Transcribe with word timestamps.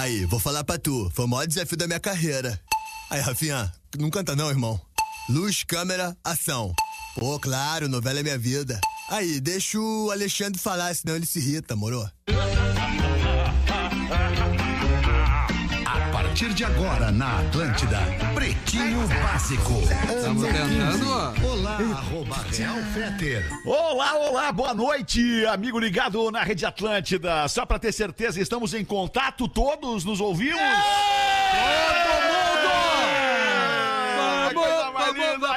Aí, 0.00 0.24
vou 0.24 0.40
falar 0.40 0.64
pra 0.64 0.78
tu. 0.78 1.10
Foi 1.14 1.26
o 1.26 1.28
maior 1.28 1.46
desafio 1.46 1.76
da 1.76 1.86
minha 1.86 2.00
carreira. 2.00 2.58
Aí, 3.10 3.20
Rafinha, 3.20 3.70
não 3.98 4.08
canta 4.08 4.34
não, 4.34 4.48
irmão. 4.48 4.80
Luz, 5.28 5.62
câmera, 5.62 6.16
ação. 6.24 6.72
Pô, 7.14 7.38
claro, 7.38 7.86
novela 7.86 8.20
é 8.20 8.22
minha 8.22 8.38
vida. 8.38 8.80
Aí, 9.10 9.38
deixa 9.42 9.78
o 9.78 10.10
Alexandre 10.10 10.58
falar, 10.58 10.94
senão 10.94 11.16
ele 11.16 11.26
se 11.26 11.38
irrita, 11.38 11.76
moro? 11.76 12.10
Partir 16.30 16.54
de 16.54 16.64
agora, 16.64 17.10
na 17.10 17.40
Atlântida, 17.40 17.98
Pretinho 18.36 19.04
Básico. 19.08 19.82
Estamos 20.16 20.44
tentando. 20.44 21.10
Olá, 21.44 21.76
arroba 21.76 22.36
Real 22.56 22.76
Feter. 22.94 23.50
Olá, 23.64 24.14
olá, 24.14 24.52
boa 24.52 24.72
noite, 24.72 25.44
amigo 25.46 25.80
ligado 25.80 26.30
na 26.30 26.44
Rede 26.44 26.64
Atlântida. 26.64 27.48
Só 27.48 27.66
pra 27.66 27.80
ter 27.80 27.90
certeza, 27.90 28.40
estamos 28.40 28.74
em 28.74 28.84
contato, 28.84 29.48
todos 29.48 30.04
nos 30.04 30.20
ouvimos? 30.20 30.60
Todo 31.50 32.20
mundo! 32.28 32.70
Vamos, 34.16 34.68
vamos, 34.68 35.16
vamos, 35.16 35.49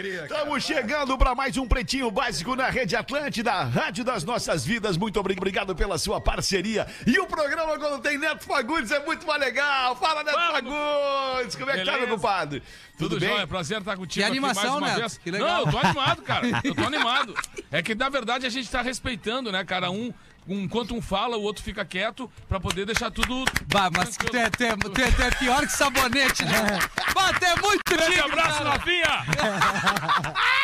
Estamos 0.00 0.62
chegando 0.62 1.16
para 1.16 1.34
mais 1.34 1.56
um 1.56 1.66
Pretinho 1.66 2.10
Básico 2.10 2.54
na 2.54 2.68
Rede 2.68 2.94
Atlântida, 2.94 3.50
Rádio 3.62 4.04
das 4.04 4.24
Nossas 4.24 4.62
Vidas. 4.62 4.94
Muito 4.98 5.18
obri- 5.18 5.34
obrigado 5.34 5.74
pela 5.74 5.96
sua 5.96 6.20
parceria. 6.20 6.86
E 7.06 7.18
o 7.18 7.26
programa, 7.26 7.78
quando 7.78 8.02
tem 8.02 8.18
Neto 8.18 8.44
Fagundes, 8.44 8.90
é 8.90 9.02
muito 9.06 9.26
mais 9.26 9.40
legal. 9.40 9.96
Fala, 9.96 10.22
Neto 10.22 10.36
Fagundes! 10.38 11.56
Como 11.56 11.70
é 11.70 11.78
que 11.78 11.84
tá, 11.86 11.92
meu 11.92 12.00
Beleza. 12.00 12.14
compadre? 12.14 12.62
Tudo, 12.98 13.08
Tudo 13.08 13.20
bem? 13.20 13.28
jóia, 13.30 13.46
prazer 13.46 13.78
estar 13.78 13.96
contigo 13.96 14.22
Que 14.26 14.30
animação, 14.30 14.62
aqui 14.62 14.70
mais 14.72 14.82
uma 14.82 14.88
Neto, 14.88 15.00
vez. 15.00 15.18
que 15.18 15.30
legal. 15.30 15.48
Não, 15.48 15.60
eu 15.60 15.70
tô 15.72 15.78
animado, 15.78 16.22
cara. 16.22 16.46
Eu 16.62 16.74
tô 16.74 16.82
animado. 16.84 17.34
É 17.72 17.82
que, 17.82 17.94
na 17.94 18.10
verdade, 18.10 18.44
a 18.44 18.50
gente 18.50 18.70
tá 18.70 18.82
respeitando, 18.82 19.50
né, 19.50 19.64
cara? 19.64 19.90
Um- 19.90 20.12
enquanto 20.48 20.94
um 20.94 21.02
fala, 21.02 21.36
o 21.36 21.42
outro 21.42 21.62
fica 21.62 21.84
quieto 21.84 22.30
pra 22.48 22.60
poder 22.60 22.86
deixar 22.86 23.10
tudo... 23.10 23.44
Bah, 23.72 23.90
mas 23.94 24.16
tu 24.16 24.36
é, 24.36 24.50
tu, 24.50 24.64
é, 24.64 24.76
tu, 24.76 25.00
é, 25.00 25.10
tu 25.10 25.22
é 25.22 25.30
pior 25.32 25.60
que 25.60 25.72
sabonete, 25.72 26.44
né? 26.44 26.78
Bah, 27.14 27.32
tu 27.32 27.44
é 27.44 27.56
muito 27.60 27.82
Grande 27.88 28.20
abraço. 28.20 28.62
Rafinha! 28.62 29.24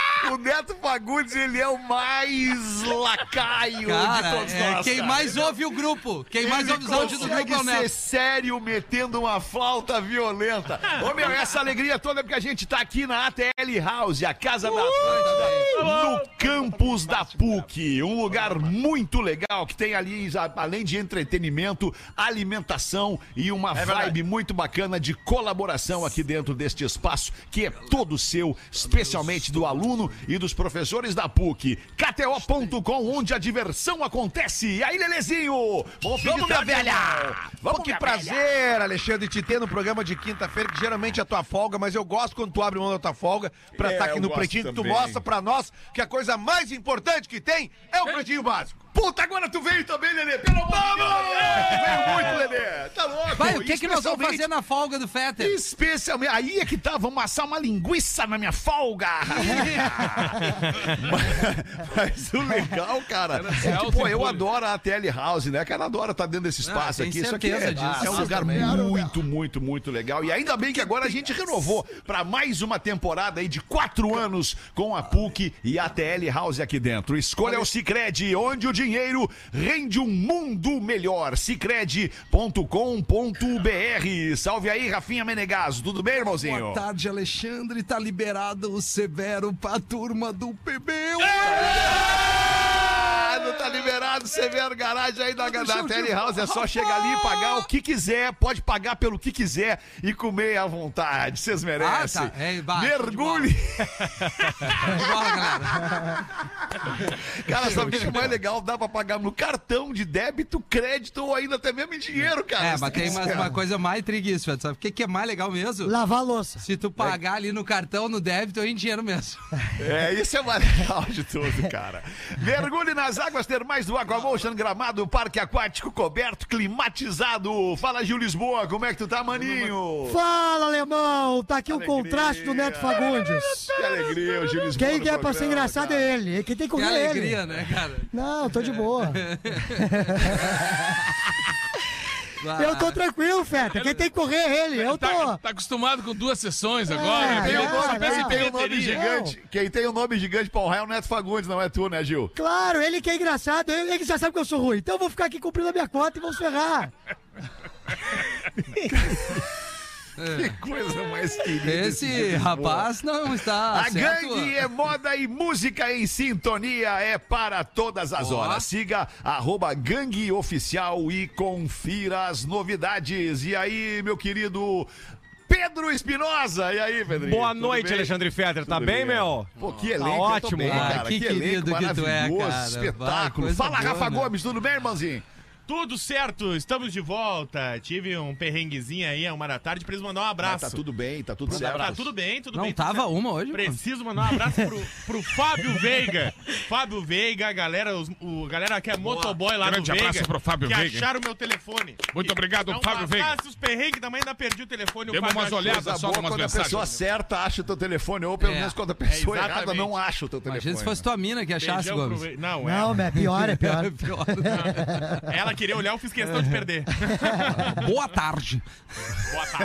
O 0.30 0.36
Neto 0.38 0.74
Fagundes, 0.80 1.34
ele 1.34 1.60
é 1.60 1.66
o 1.66 1.76
mais 1.88 2.82
lacaio 2.82 3.78
de 3.80 3.86
Cara, 3.86 4.30
todos 4.36 4.52
é 4.54 4.70
nós. 4.70 4.84
quem 4.84 4.96
cara. 4.96 5.08
mais 5.08 5.36
ouve 5.36 5.64
o 5.64 5.70
grupo. 5.70 6.24
Quem 6.30 6.46
mais 6.46 6.62
Ele 6.62 6.72
ouve 6.72 6.84
os 6.84 6.92
áudios 6.92 7.20
do 7.20 7.26
grupo 7.28 7.40
é 7.40 7.42
o 7.42 7.46
consegue 7.58 7.64
ser 7.64 7.82
Neto. 7.82 7.88
sério 7.92 8.60
metendo 8.60 9.20
uma 9.20 9.40
flauta 9.40 10.00
violenta. 10.00 10.80
Ô, 11.02 11.14
meu, 11.14 11.30
essa 11.30 11.58
alegria 11.58 11.98
toda 11.98 12.20
é 12.20 12.22
porque 12.22 12.36
a 12.36 12.40
gente 12.40 12.66
tá 12.66 12.78
aqui 12.80 13.06
na 13.06 13.26
ATL 13.26 13.50
House, 13.84 14.22
a 14.22 14.32
casa 14.32 14.70
da 14.70 14.80
Atlântida, 14.80 15.82
no 15.84 16.28
campus 16.38 17.04
da 17.04 17.24
PUC. 17.24 18.02
Um 18.02 18.20
lugar 18.22 18.54
muito 18.58 19.20
legal 19.20 19.66
que 19.66 19.74
tem 19.74 19.94
ali, 19.94 20.30
além 20.56 20.84
de 20.84 20.98
entretenimento, 20.98 21.92
alimentação 22.16 23.18
e 23.36 23.50
uma 23.50 23.72
vibe 23.74 24.22
muito 24.22 24.54
bacana 24.54 25.00
de 25.00 25.14
colaboração 25.14 26.04
aqui 26.04 26.22
dentro 26.22 26.54
deste 26.54 26.84
espaço 26.84 27.32
que 27.50 27.66
é 27.66 27.70
todo 27.70 28.16
seu, 28.16 28.56
especialmente 28.70 29.50
do 29.50 29.66
aluno 29.66 30.11
e 30.28 30.38
dos 30.38 30.52
professores 30.54 31.14
da 31.14 31.28
PUC. 31.28 31.76
KTO.com, 31.96 33.16
onde 33.16 33.34
a 33.34 33.38
diversão 33.38 34.02
acontece. 34.04 34.66
E 34.76 34.82
aí, 34.84 34.96
Lelezinho? 34.98 35.84
De 36.00 36.08
Vamos, 36.24 36.46
minha 36.46 36.64
velha! 36.64 36.94
Vamos, 37.62 37.78
Pô, 37.78 37.82
que 37.84 37.94
prazer, 37.94 38.32
velha. 38.34 38.84
Alexandre, 38.84 39.28
te 39.28 39.42
ter 39.42 39.60
no 39.60 39.68
programa 39.68 40.02
de 40.04 40.16
quinta-feira, 40.16 40.70
que 40.72 40.78
geralmente 40.80 41.20
é 41.20 41.22
a 41.22 41.26
tua 41.26 41.42
folga, 41.42 41.78
mas 41.78 41.94
eu 41.94 42.04
gosto 42.04 42.34
quando 42.36 42.52
tu 42.52 42.62
abre 42.62 42.78
mão 42.78 42.90
da 42.90 42.98
tua 42.98 43.14
folga 43.14 43.52
pra 43.76 43.90
É, 43.90 43.92
estar 43.94 44.04
aqui 44.06 44.20
no 44.20 44.30
Pretinho, 44.30 44.64
que 44.64 44.72
tu 44.72 44.84
mostra 44.84 45.20
pra 45.20 45.40
nós 45.40 45.72
que 45.94 46.00
a 46.00 46.06
coisa 46.06 46.36
mais 46.36 46.72
importante 46.72 47.28
que 47.28 47.40
tem 47.40 47.70
é 47.90 48.00
o 48.02 48.06
Pretinho 48.06 48.42
Básico. 48.42 48.81
Puta, 48.92 49.22
agora 49.22 49.48
tu 49.48 49.60
veio 49.62 49.84
também, 49.84 50.12
Lelê. 50.12 50.38
Pelo 50.38 50.58
amor 50.62 50.72
de 50.76 50.96
Deus. 50.96 51.66
Tu 51.68 51.84
veio 51.84 52.08
muito, 52.14 52.38
Lelê. 52.38 52.88
Tá 52.90 53.04
louco. 53.06 53.36
Vai, 53.36 53.56
o 53.56 53.64
que, 53.64 53.78
que 53.78 53.88
nós 53.88 54.04
vamos 54.04 54.26
fazer 54.26 54.46
na 54.48 54.60
folga 54.62 54.98
do 54.98 55.08
Fetter? 55.08 55.46
Especialmente. 55.46 56.30
Aí 56.30 56.58
é 56.60 56.64
que 56.66 56.76
tá, 56.76 56.98
vamos 56.98 57.22
assar 57.22 57.46
uma 57.46 57.58
linguiça 57.58 58.26
na 58.26 58.36
minha 58.38 58.52
folga. 58.52 59.08
mas, 61.10 61.96
mas 61.96 62.32
o 62.34 62.40
legal, 62.42 63.00
cara, 63.08 63.42
é 63.64 63.76
que, 63.76 63.92
pô, 63.92 64.06
eu 64.06 64.26
adoro 64.26 64.66
a 64.66 64.78
TL 64.78 65.08
House, 65.14 65.46
né? 65.46 65.64
Cara, 65.64 65.86
adoro 65.86 66.12
estar 66.12 66.26
dentro 66.26 66.44
desse 66.44 66.60
espaço 66.60 67.00
tem 67.00 67.08
aqui. 67.08 67.20
Isso 67.20 67.34
aqui 67.34 67.50
é, 67.50 67.72
disso. 67.72 67.84
é 68.06 68.10
um 68.10 68.16
Ah, 68.16 68.20
lugar 68.20 68.40
também. 68.40 68.60
muito, 68.62 69.22
muito, 69.22 69.60
muito 69.60 69.90
legal. 69.90 70.24
E 70.24 70.30
ainda 70.32 70.56
bem 70.56 70.72
que 70.72 70.80
agora 70.80 71.06
a 71.06 71.08
gente 71.10 71.32
renovou 71.32 71.84
para 72.06 72.24
mais 72.24 72.62
uma 72.62 72.78
temporada 72.78 73.40
aí 73.40 73.48
de 73.48 73.60
quatro 73.60 74.14
anos 74.16 74.56
com 74.74 74.94
a 74.96 75.02
PUC 75.02 75.54
e 75.64 75.78
a 75.78 75.88
TL 75.88 76.28
House 76.32 76.60
aqui 76.60 76.78
dentro. 76.78 77.16
Escolha 77.16 77.60
o 77.60 77.64
Cicred, 77.64 78.34
onde 78.36 78.66
o 78.66 78.72
dinheiro 78.82 79.28
rende 79.52 79.98
um 79.98 80.08
mundo 80.08 80.80
melhor. 80.80 81.36
Cicred.com.br. 81.36 84.36
Salve 84.36 84.68
aí, 84.68 84.88
Rafinha 84.88 85.24
Menegaso. 85.24 85.82
Tudo 85.82 86.02
bem, 86.02 86.18
irmãozinho? 86.18 86.58
Boa 86.58 86.74
tarde, 86.74 87.08
Alexandre. 87.08 87.82
Tá 87.82 87.98
liberado 87.98 88.72
o 88.72 88.82
Severo 88.82 89.52
pra 89.52 89.78
turma 89.78 90.32
do 90.32 90.52
PB. 90.54 90.92
Ah, 91.22 92.41
não 93.42 93.52
tá 93.54 93.68
liberado, 93.68 94.26
Severo 94.26 94.74
Garagem 94.76 95.22
aí 95.22 95.34
da, 95.34 95.48
da 95.48 95.84
Tele 95.84 96.12
House. 96.12 96.38
É 96.38 96.46
só 96.46 96.66
chegar 96.66 96.96
ali 96.96 97.12
e 97.12 97.22
pagar 97.22 97.58
o 97.58 97.64
que 97.64 97.80
quiser. 97.80 98.32
Pode 98.32 98.62
pagar 98.62 98.96
pelo 98.96 99.18
que 99.18 99.32
quiser 99.32 99.80
e 100.02 100.12
comer 100.12 100.56
à 100.56 100.66
vontade. 100.66 101.40
Vocês 101.40 101.62
merecem. 101.64 102.22
Ah, 102.22 102.30
tá. 102.30 102.42
É, 102.42 102.60
vai, 102.60 102.80
de 102.80 102.86
Mergulhe. 102.86 103.56
Galera. 105.08 106.26
Cara, 107.46 107.70
sabe 107.70 107.96
o 107.96 108.00
que 108.00 108.06
é 108.06 108.10
mais 108.10 108.30
legal? 108.30 108.60
Dá 108.60 108.78
pra 108.78 108.88
pagar 108.88 109.18
no 109.18 109.32
cartão 109.32 109.92
de 109.92 110.04
débito, 110.04 110.60
crédito 110.60 111.24
ou 111.24 111.34
ainda 111.34 111.56
até 111.56 111.72
mesmo 111.72 111.94
em 111.94 111.98
dinheiro, 111.98 112.44
cara. 112.44 112.66
É, 112.66 112.76
mas 112.78 112.90
tem 112.90 113.10
mais 113.10 113.34
uma 113.34 113.50
coisa 113.50 113.78
mais 113.78 114.02
triguíssima. 114.02 114.58
Sabe 114.60 114.74
o 114.74 114.76
que, 114.76 114.90
que 114.90 115.02
é 115.02 115.06
mais 115.06 115.26
legal 115.26 115.50
mesmo? 115.50 115.86
Lavar 115.86 116.20
a 116.20 116.22
louça. 116.22 116.58
Se 116.58 116.76
tu 116.76 116.90
pagar 116.90 117.34
ali 117.34 117.52
no 117.52 117.64
cartão, 117.64 118.08
no 118.08 118.20
débito 118.20 118.60
ou 118.60 118.66
em 118.66 118.74
dinheiro 118.74 119.02
mesmo. 119.02 119.40
É, 119.80 120.14
isso 120.14 120.36
é 120.36 120.40
o 120.40 120.44
mais 120.44 120.62
legal 120.78 121.04
de 121.08 121.24
tudo, 121.24 121.68
cara. 121.68 122.02
Mergulhe 122.38 122.94
nas 122.94 123.18
águas 123.18 123.31
termais 123.46 123.86
do 123.86 123.96
Aquamotion 123.96 124.54
Gramado, 124.54 125.06
parque 125.06 125.40
aquático 125.40 125.90
coberto, 125.90 126.46
climatizado. 126.46 127.74
Fala, 127.76 128.04
Gil 128.04 128.18
Lisboa, 128.18 128.66
como 128.66 128.84
é 128.84 128.90
que 128.90 128.98
tu 128.98 129.08
tá, 129.08 129.24
maninho? 129.24 130.08
Fala, 130.12 130.66
alemão. 130.66 131.42
Tá 131.42 131.56
aqui 131.56 131.72
o 131.72 131.76
Alegria. 131.76 131.96
contraste 131.96 132.42
do 132.44 132.52
Neto 132.54 132.78
Fagundes. 132.78 133.42
Que 133.76 133.82
alegria, 133.84 134.40
o 134.42 134.46
Gil 134.46 134.64
Lisboa. 134.64 134.88
Quem 134.90 135.00
quer 135.00 135.18
pra 135.18 135.32
ser 135.32 135.46
engraçado 135.46 135.88
cara. 135.88 136.00
é 136.00 136.14
ele. 136.14 136.42
Quem 136.42 136.54
tem 136.56 136.68
que 136.68 136.76
Que 136.76 136.82
ouvir 136.82 136.94
é 136.94 137.00
ele. 137.00 137.08
alegria, 137.10 137.46
né, 137.46 137.66
cara? 137.72 137.96
Não, 138.12 138.50
tô 138.50 138.60
de 138.62 138.72
boa. 138.72 139.10
Vai. 142.42 142.64
Eu 142.64 142.76
tô 142.76 142.90
tranquilo, 142.90 143.44
Feta. 143.44 143.80
Quem 143.80 143.94
tem 143.94 144.08
que 144.10 144.14
correr 144.14 144.36
é 144.36 144.66
ele. 144.66 144.82
Eu 144.82 144.98
tô. 144.98 145.06
Tá, 145.06 145.38
tá 145.38 145.48
acostumado 145.50 146.02
com 146.02 146.14
duas 146.14 146.38
sessões 146.38 146.90
agora. 146.90 147.26
É, 147.26 147.40
né? 147.40 147.48
Tem 147.48 147.58
um 147.58 147.64
Não, 147.64 147.70
nome, 147.72 147.92
Só 147.92 147.98
pensa 147.98 148.16
em 148.16 148.22
não. 148.22 148.28
tem 148.28 148.48
um 148.48 148.52
nome 148.52 148.80
gigante. 148.80 149.42
Quem 149.50 149.70
tem 149.70 149.88
um 149.88 149.92
nome 149.92 150.18
gigante 150.18 150.50
pra 150.50 150.60
honrar 150.60 150.78
é 150.78 150.82
o 150.82 150.86
Neto 150.86 151.08
Fagundes, 151.08 151.48
não 151.48 151.60
é 151.60 151.68
tu, 151.68 151.88
né, 151.88 152.02
Gil? 152.02 152.30
Claro, 152.34 152.82
ele 152.82 153.00
que 153.00 153.10
é 153.10 153.14
engraçado. 153.14 153.70
Ele 153.70 153.98
que 153.98 154.04
já 154.04 154.18
sabe 154.18 154.32
que 154.32 154.38
eu 154.38 154.44
sou 154.44 154.60
ruim. 154.60 154.78
Então 154.78 154.96
eu 154.96 154.98
vou 154.98 155.10
ficar 155.10 155.26
aqui 155.26 155.38
cumprindo 155.38 155.68
a 155.68 155.72
minha 155.72 155.88
cota 155.88 156.18
e 156.18 156.20
vamos 156.20 156.36
ferrar. 156.36 156.92
Que 160.14 160.50
coisa 160.60 161.08
mais 161.08 161.34
querida. 161.36 161.72
Esse 161.88 162.06
Lisboa. 162.06 162.38
rapaz 162.38 163.02
não 163.02 163.34
está 163.34 163.80
A 163.80 163.90
certo. 163.90 164.28
gangue 164.28 164.54
é 164.54 164.68
moda 164.68 165.16
e 165.16 165.26
música 165.26 165.90
em 165.92 166.06
sintonia, 166.06 167.00
é 167.00 167.16
para 167.18 167.64
todas 167.64 168.12
as 168.12 168.30
horas. 168.30 168.64
Siga 168.64 169.08
arroba 169.24 169.72
gangue 169.74 170.30
oficial 170.30 171.10
e 171.10 171.26
confira 171.28 172.26
as 172.26 172.44
novidades. 172.44 173.44
E 173.44 173.56
aí, 173.56 174.02
meu 174.02 174.16
querido 174.16 174.86
Pedro 175.48 175.90
Espinosa. 175.90 176.72
E 176.72 176.78
aí, 176.80 177.04
Pedrinho? 177.04 177.30
Boa 177.36 177.48
Tudo 177.54 177.60
noite, 177.60 177.84
bem? 177.84 177.94
Alexandre 177.94 178.30
Fetter. 178.30 178.64
Tá 178.66 178.76
Tudo 178.76 178.86
bem, 178.86 179.04
meu? 179.04 179.46
Pô, 179.58 179.72
que 179.72 179.90
elenco, 179.90 180.04
Tá 180.04 180.10
eu 180.10 180.16
tô 180.40 180.46
ótimo, 180.46 180.58
bem, 180.58 180.70
cara. 180.70 180.94
cara. 180.94 181.08
Que 181.08 181.18
Que, 181.20 181.26
elenco 181.26 181.40
querido 181.42 181.74
que 181.76 181.94
tu 181.94 182.06
é, 182.06 182.30
cara. 182.38 182.66
espetáculo. 182.66 183.46
Vai, 183.48 183.56
Fala, 183.56 183.76
boa, 183.78 183.88
Rafa 183.90 184.10
né? 184.10 184.16
Gomes, 184.18 184.42
tudo 184.42 184.60
bem, 184.60 184.72
irmãozinho? 184.74 185.22
Tudo 185.64 185.96
certo, 185.96 186.54
estamos 186.56 186.92
de 186.92 187.00
volta. 187.00 187.78
Tive 187.80 188.16
um 188.18 188.34
perrenguezinho 188.34 189.08
aí, 189.08 189.26
a 189.26 189.32
uma 189.32 189.46
da 189.46 189.58
tarde, 189.58 189.84
preciso 189.84 190.04
mandar 190.04 190.20
um 190.20 190.24
Ah, 190.24 190.30
abraço. 190.30 190.64
tá 190.66 190.70
tudo 190.70 190.92
bem, 190.92 191.22
tá 191.22 191.34
tudo 191.36 191.52
Tá, 191.52 191.58
certo. 191.58 191.78
tá 191.78 191.92
tudo 191.92 192.12
bem, 192.12 192.42
tudo 192.42 192.56
Não 192.56 192.64
bem. 192.64 192.72
tudo 192.72 192.84
tava 192.84 192.98
certo. 192.98 193.12
uma 193.16 193.32
hoje? 193.32 193.52
mano? 193.52 193.64
Preciso 193.64 194.04
mandar 194.04 194.22
um 194.22 194.34
abraço 194.34 194.54
pro, 194.66 194.82
pro 195.06 195.22
Fábio 195.22 195.72
Veiga. 195.78 196.34
Fábio 196.68 197.00
Veiga, 197.02 197.48
a 197.48 197.52
galera, 197.52 197.96
os, 197.96 198.10
o, 198.20 198.46
galera 198.48 198.80
que 198.80 198.90
é 198.90 198.96
motoboy 198.96 199.56
lá 199.56 199.70
Grande 199.70 199.88
no 199.88 199.94
Veiga. 199.94 200.08
abraço 200.10 200.26
pro 200.28 200.40
Fábio 200.40 200.68
que 200.68 200.74
Veiga. 200.74 200.98
acharam 200.98 201.20
meu 201.24 201.34
telefone. 201.34 201.96
Muito 202.14 202.28
E- 202.28 202.32
obrigado, 202.32 202.70
um 202.72 202.80
Fábio 202.82 203.06
Veiga. 203.06 203.26
abraço, 203.30 203.48
os 203.48 203.54
perrengues, 203.56 204.00
também 204.00 204.20
ainda 204.20 204.34
perdi 204.34 204.62
o 204.64 204.66
telefone. 204.66 205.12
Demos 205.12 205.32
umas 205.32 205.52
olhadas. 205.52 205.84
Só 205.84 206.08
boa 206.08 206.16
algumas 206.16 206.30
quando 206.32 206.40
a 206.40 206.44
mensagens. 206.44 206.64
pessoa 206.66 206.86
certa 206.86 207.38
acha 207.38 207.62
o 207.62 207.64
teu 207.64 207.76
telefone, 207.76 208.26
ou 208.26 208.36
pelo 208.36 208.52
É. 208.52 208.56
menos 208.56 208.74
quando 208.74 208.90
a 208.90 208.94
pessoa 208.94 209.38
É, 209.38 209.44
errada 209.44 209.72
não 209.72 209.96
acha 209.96 210.26
o 210.26 210.28
teu 210.28 210.40
telefone. 210.40 210.58
Imagina 210.60 210.76
se 210.76 210.84
fosse 210.84 211.02
tua 211.02 211.16
mina 211.16 211.46
que 211.46 211.54
achasse, 211.54 211.88
Beijão 211.88 212.08
Gomes. 212.08 212.38
Não, 212.38 212.64
Não, 212.64 213.00
é. 213.00 213.06
é 213.06 213.10
pior, 213.10 213.48
é 213.48 213.54
pior. 213.56 213.90
Pior. 213.92 214.26
Ela 215.32 215.51
ela 215.52 215.54
queria 215.58 215.76
olhar, 215.76 215.92
eu 215.92 215.98
fiz 215.98 216.12
questão 216.12 216.42
de 216.42 216.48
perder. 216.48 216.84
Boa 217.86 218.08
tarde. 218.08 218.62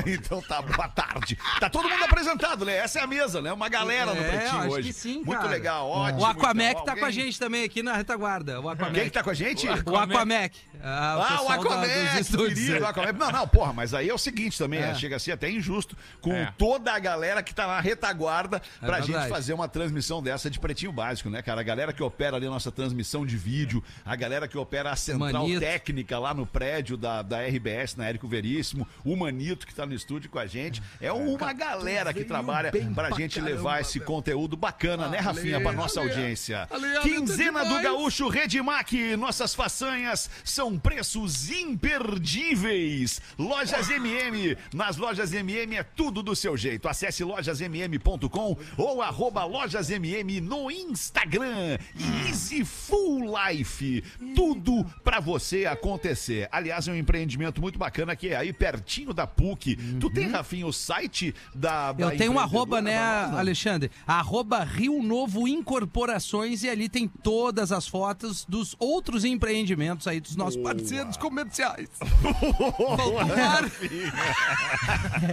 então 0.06 0.42
tá, 0.42 0.62
boa 0.62 0.88
tarde. 0.88 1.38
Tá 1.60 1.69
todo 1.69 1.89
mundo 1.89 2.04
apresentado, 2.04 2.63
né? 2.66 2.78
Essa 2.78 3.00
é 3.00 3.04
a 3.04 3.07
mesa, 3.07 3.42
né? 3.42 3.51
Uma 3.51 3.69
galera 3.69 4.13
no 4.13 4.22
É, 4.22 4.30
Pretinho 4.38 4.62
acho 4.62 4.69
hoje. 4.69 4.88
que 4.88 4.94
sim, 4.94 5.16
Muito 5.18 5.31
cara. 5.39 5.48
legal, 5.50 5.89
ótimo. 5.89 6.22
O 6.22 6.25
Aquamec 6.25 6.72
então. 6.72 6.86
tá 6.86 6.94
com 6.94 7.00
a 7.06 7.07
Alguém- 7.07 7.25
gente 7.25 7.39
também 7.39 7.63
aqui 7.63 7.84
na 7.84 7.94
retaguarda. 7.95 8.60
O 8.62 8.69
Aquamec. 8.69 8.95
Quem 8.95 9.04
que 9.06 9.12
tá 9.12 9.24
com 9.24 9.30
a 9.30 9.34
gente? 9.34 9.68
O 9.86 9.95
Aquamec. 9.98 10.57
Ah, 10.81 11.13
Ah, 11.30 11.42
o 11.42 11.48
da- 11.48 11.54
Aquamed, 11.56 12.10
dos 12.12 12.19
estúdios. 12.22 12.60
querido, 12.60 12.86
o. 12.86 13.13
Não, 13.18 13.31
não, 13.31 13.48
porra, 13.48 13.74
mas 13.74 13.94
aí 13.94 14.10
é 14.10 14.13
o 14.13 14.18
seguinte 14.18 14.57
também, 14.57 14.80
É. 14.80 14.90
é, 14.92 14.95
chega 14.95 15.16
a 15.16 15.19
ser 15.19 15.31
até 15.31 15.50
injusto 15.50 15.95
com 16.22 16.33
É. 16.33 16.54
toda 16.57 16.94
a 16.94 17.00
galera 17.00 17.42
que 17.44 17.54
tá 17.54 17.68
na 17.68 17.80
retaguarda 17.80 18.62
pra 18.80 19.00
É 19.00 19.01
gente 19.01 19.28
fazer 19.30 19.54
uma 19.54 19.68
transmissão 19.68 20.22
dessa 20.22 20.50
de 20.50 20.60
pretinho 20.60 20.92
básico, 20.92 21.30
né, 21.30 21.42
cara? 21.42 21.62
A 21.62 21.63
galera 21.63 21.92
que 21.94 22.04
opera 22.04 22.38
ali 22.38 22.45
a 22.48 22.50
nossa 22.50 22.72
transmissão 22.72 23.25
de 23.25 23.36
vídeo, 23.38 23.83
a 24.06 24.16
galera 24.16 24.48
que 24.48 24.57
opera 24.57 24.92
a 24.92 24.95
central 24.95 25.44
Manito. 25.44 25.60
técnica 25.60 25.76
lá 26.19 26.33
no 26.33 26.45
prédio 26.45 26.97
da, 26.97 27.21
da 27.21 27.41
RBS, 27.41 27.95
na 27.95 28.07
Érico 28.07 28.27
Veríssimo, 28.27 28.88
o 29.03 29.15
Manito 29.15 29.65
que 29.65 29.74
tá 29.74 29.85
no 29.85 29.94
estúdio 29.94 30.29
com 30.29 30.39
a 30.39 30.45
gente. 30.45 30.81
É 31.00 31.12
uma 31.12 31.53
galera 31.53 32.13
que 32.13 32.24
trabalha 32.24 32.71
pra 32.94 33.12
gente 33.12 33.39
levar 33.39 33.81
esse 33.81 34.00
conteúdo 34.00 34.57
bacana, 34.57 35.07
né, 35.07 35.19
Rafinha, 35.19 35.62
pra 35.62 35.71
nossa 35.71 36.00
audiência. 36.00 36.68
Quinzena 37.01 37.63
do. 37.63 37.77
Gaúcho 37.88 38.27
Redmac, 38.27 39.15
nossas 39.15 39.53
façanhas 39.53 40.29
são 40.44 40.77
preços 40.77 41.50
imperdíveis. 41.50 43.21
Lojas 43.38 43.89
MM, 43.89 44.57
nas 44.73 44.97
lojas 44.97 45.31
MM 45.31 45.75
é 45.75 45.83
tudo 45.83 46.23
do 46.23 46.35
seu 46.35 46.57
jeito. 46.57 46.89
Acesse 46.89 47.23
lojasmm.com 47.23 48.57
ou 48.77 49.01
arroba 49.01 49.45
lojasmm 49.45 50.41
no 50.41 50.71
Instagram. 50.71 51.77
Easy 52.25 52.65
Full 52.65 53.31
Life, 53.38 54.03
tudo 54.35 54.85
pra 55.03 55.19
você 55.19 55.65
acontecer. 55.68 56.48
Aliás, 56.52 56.88
é 56.88 56.92
um 56.92 56.96
empreendimento 56.96 57.62
muito 57.62 57.78
bacana 57.78 58.16
que 58.16 58.30
é 58.30 58.36
aí 58.36 58.52
pertinho 58.54 59.14
da 59.14 59.28
PUC. 59.28 59.75
Tu 60.00 60.10
tem, 60.10 60.28
Rafinha, 60.30 60.66
o 60.66 60.74
site 60.74 61.34
da, 61.54 61.92
da 61.92 62.06
Eu 62.06 62.18
tenho 62.18 62.34
um 62.34 62.40
arroba, 62.40 62.81
né? 62.81 62.98
Alexandre? 62.98 63.92
Arroba 64.06 64.64
Rio 64.64 65.02
Novo 65.04 65.48
Incorporações 65.48 66.64
e 66.64 66.69
ali 66.69 66.90
tem 66.90 67.08
todas 67.08 67.72
as 67.72 67.88
fotos 67.88 68.46
dos 68.46 68.75
outros 68.80 69.25
empreendimentos 69.25 70.08
aí 70.08 70.19
dos 70.19 70.36
nossos 70.36 70.62
parceiros 70.62 71.18
comerciais. 71.18 71.90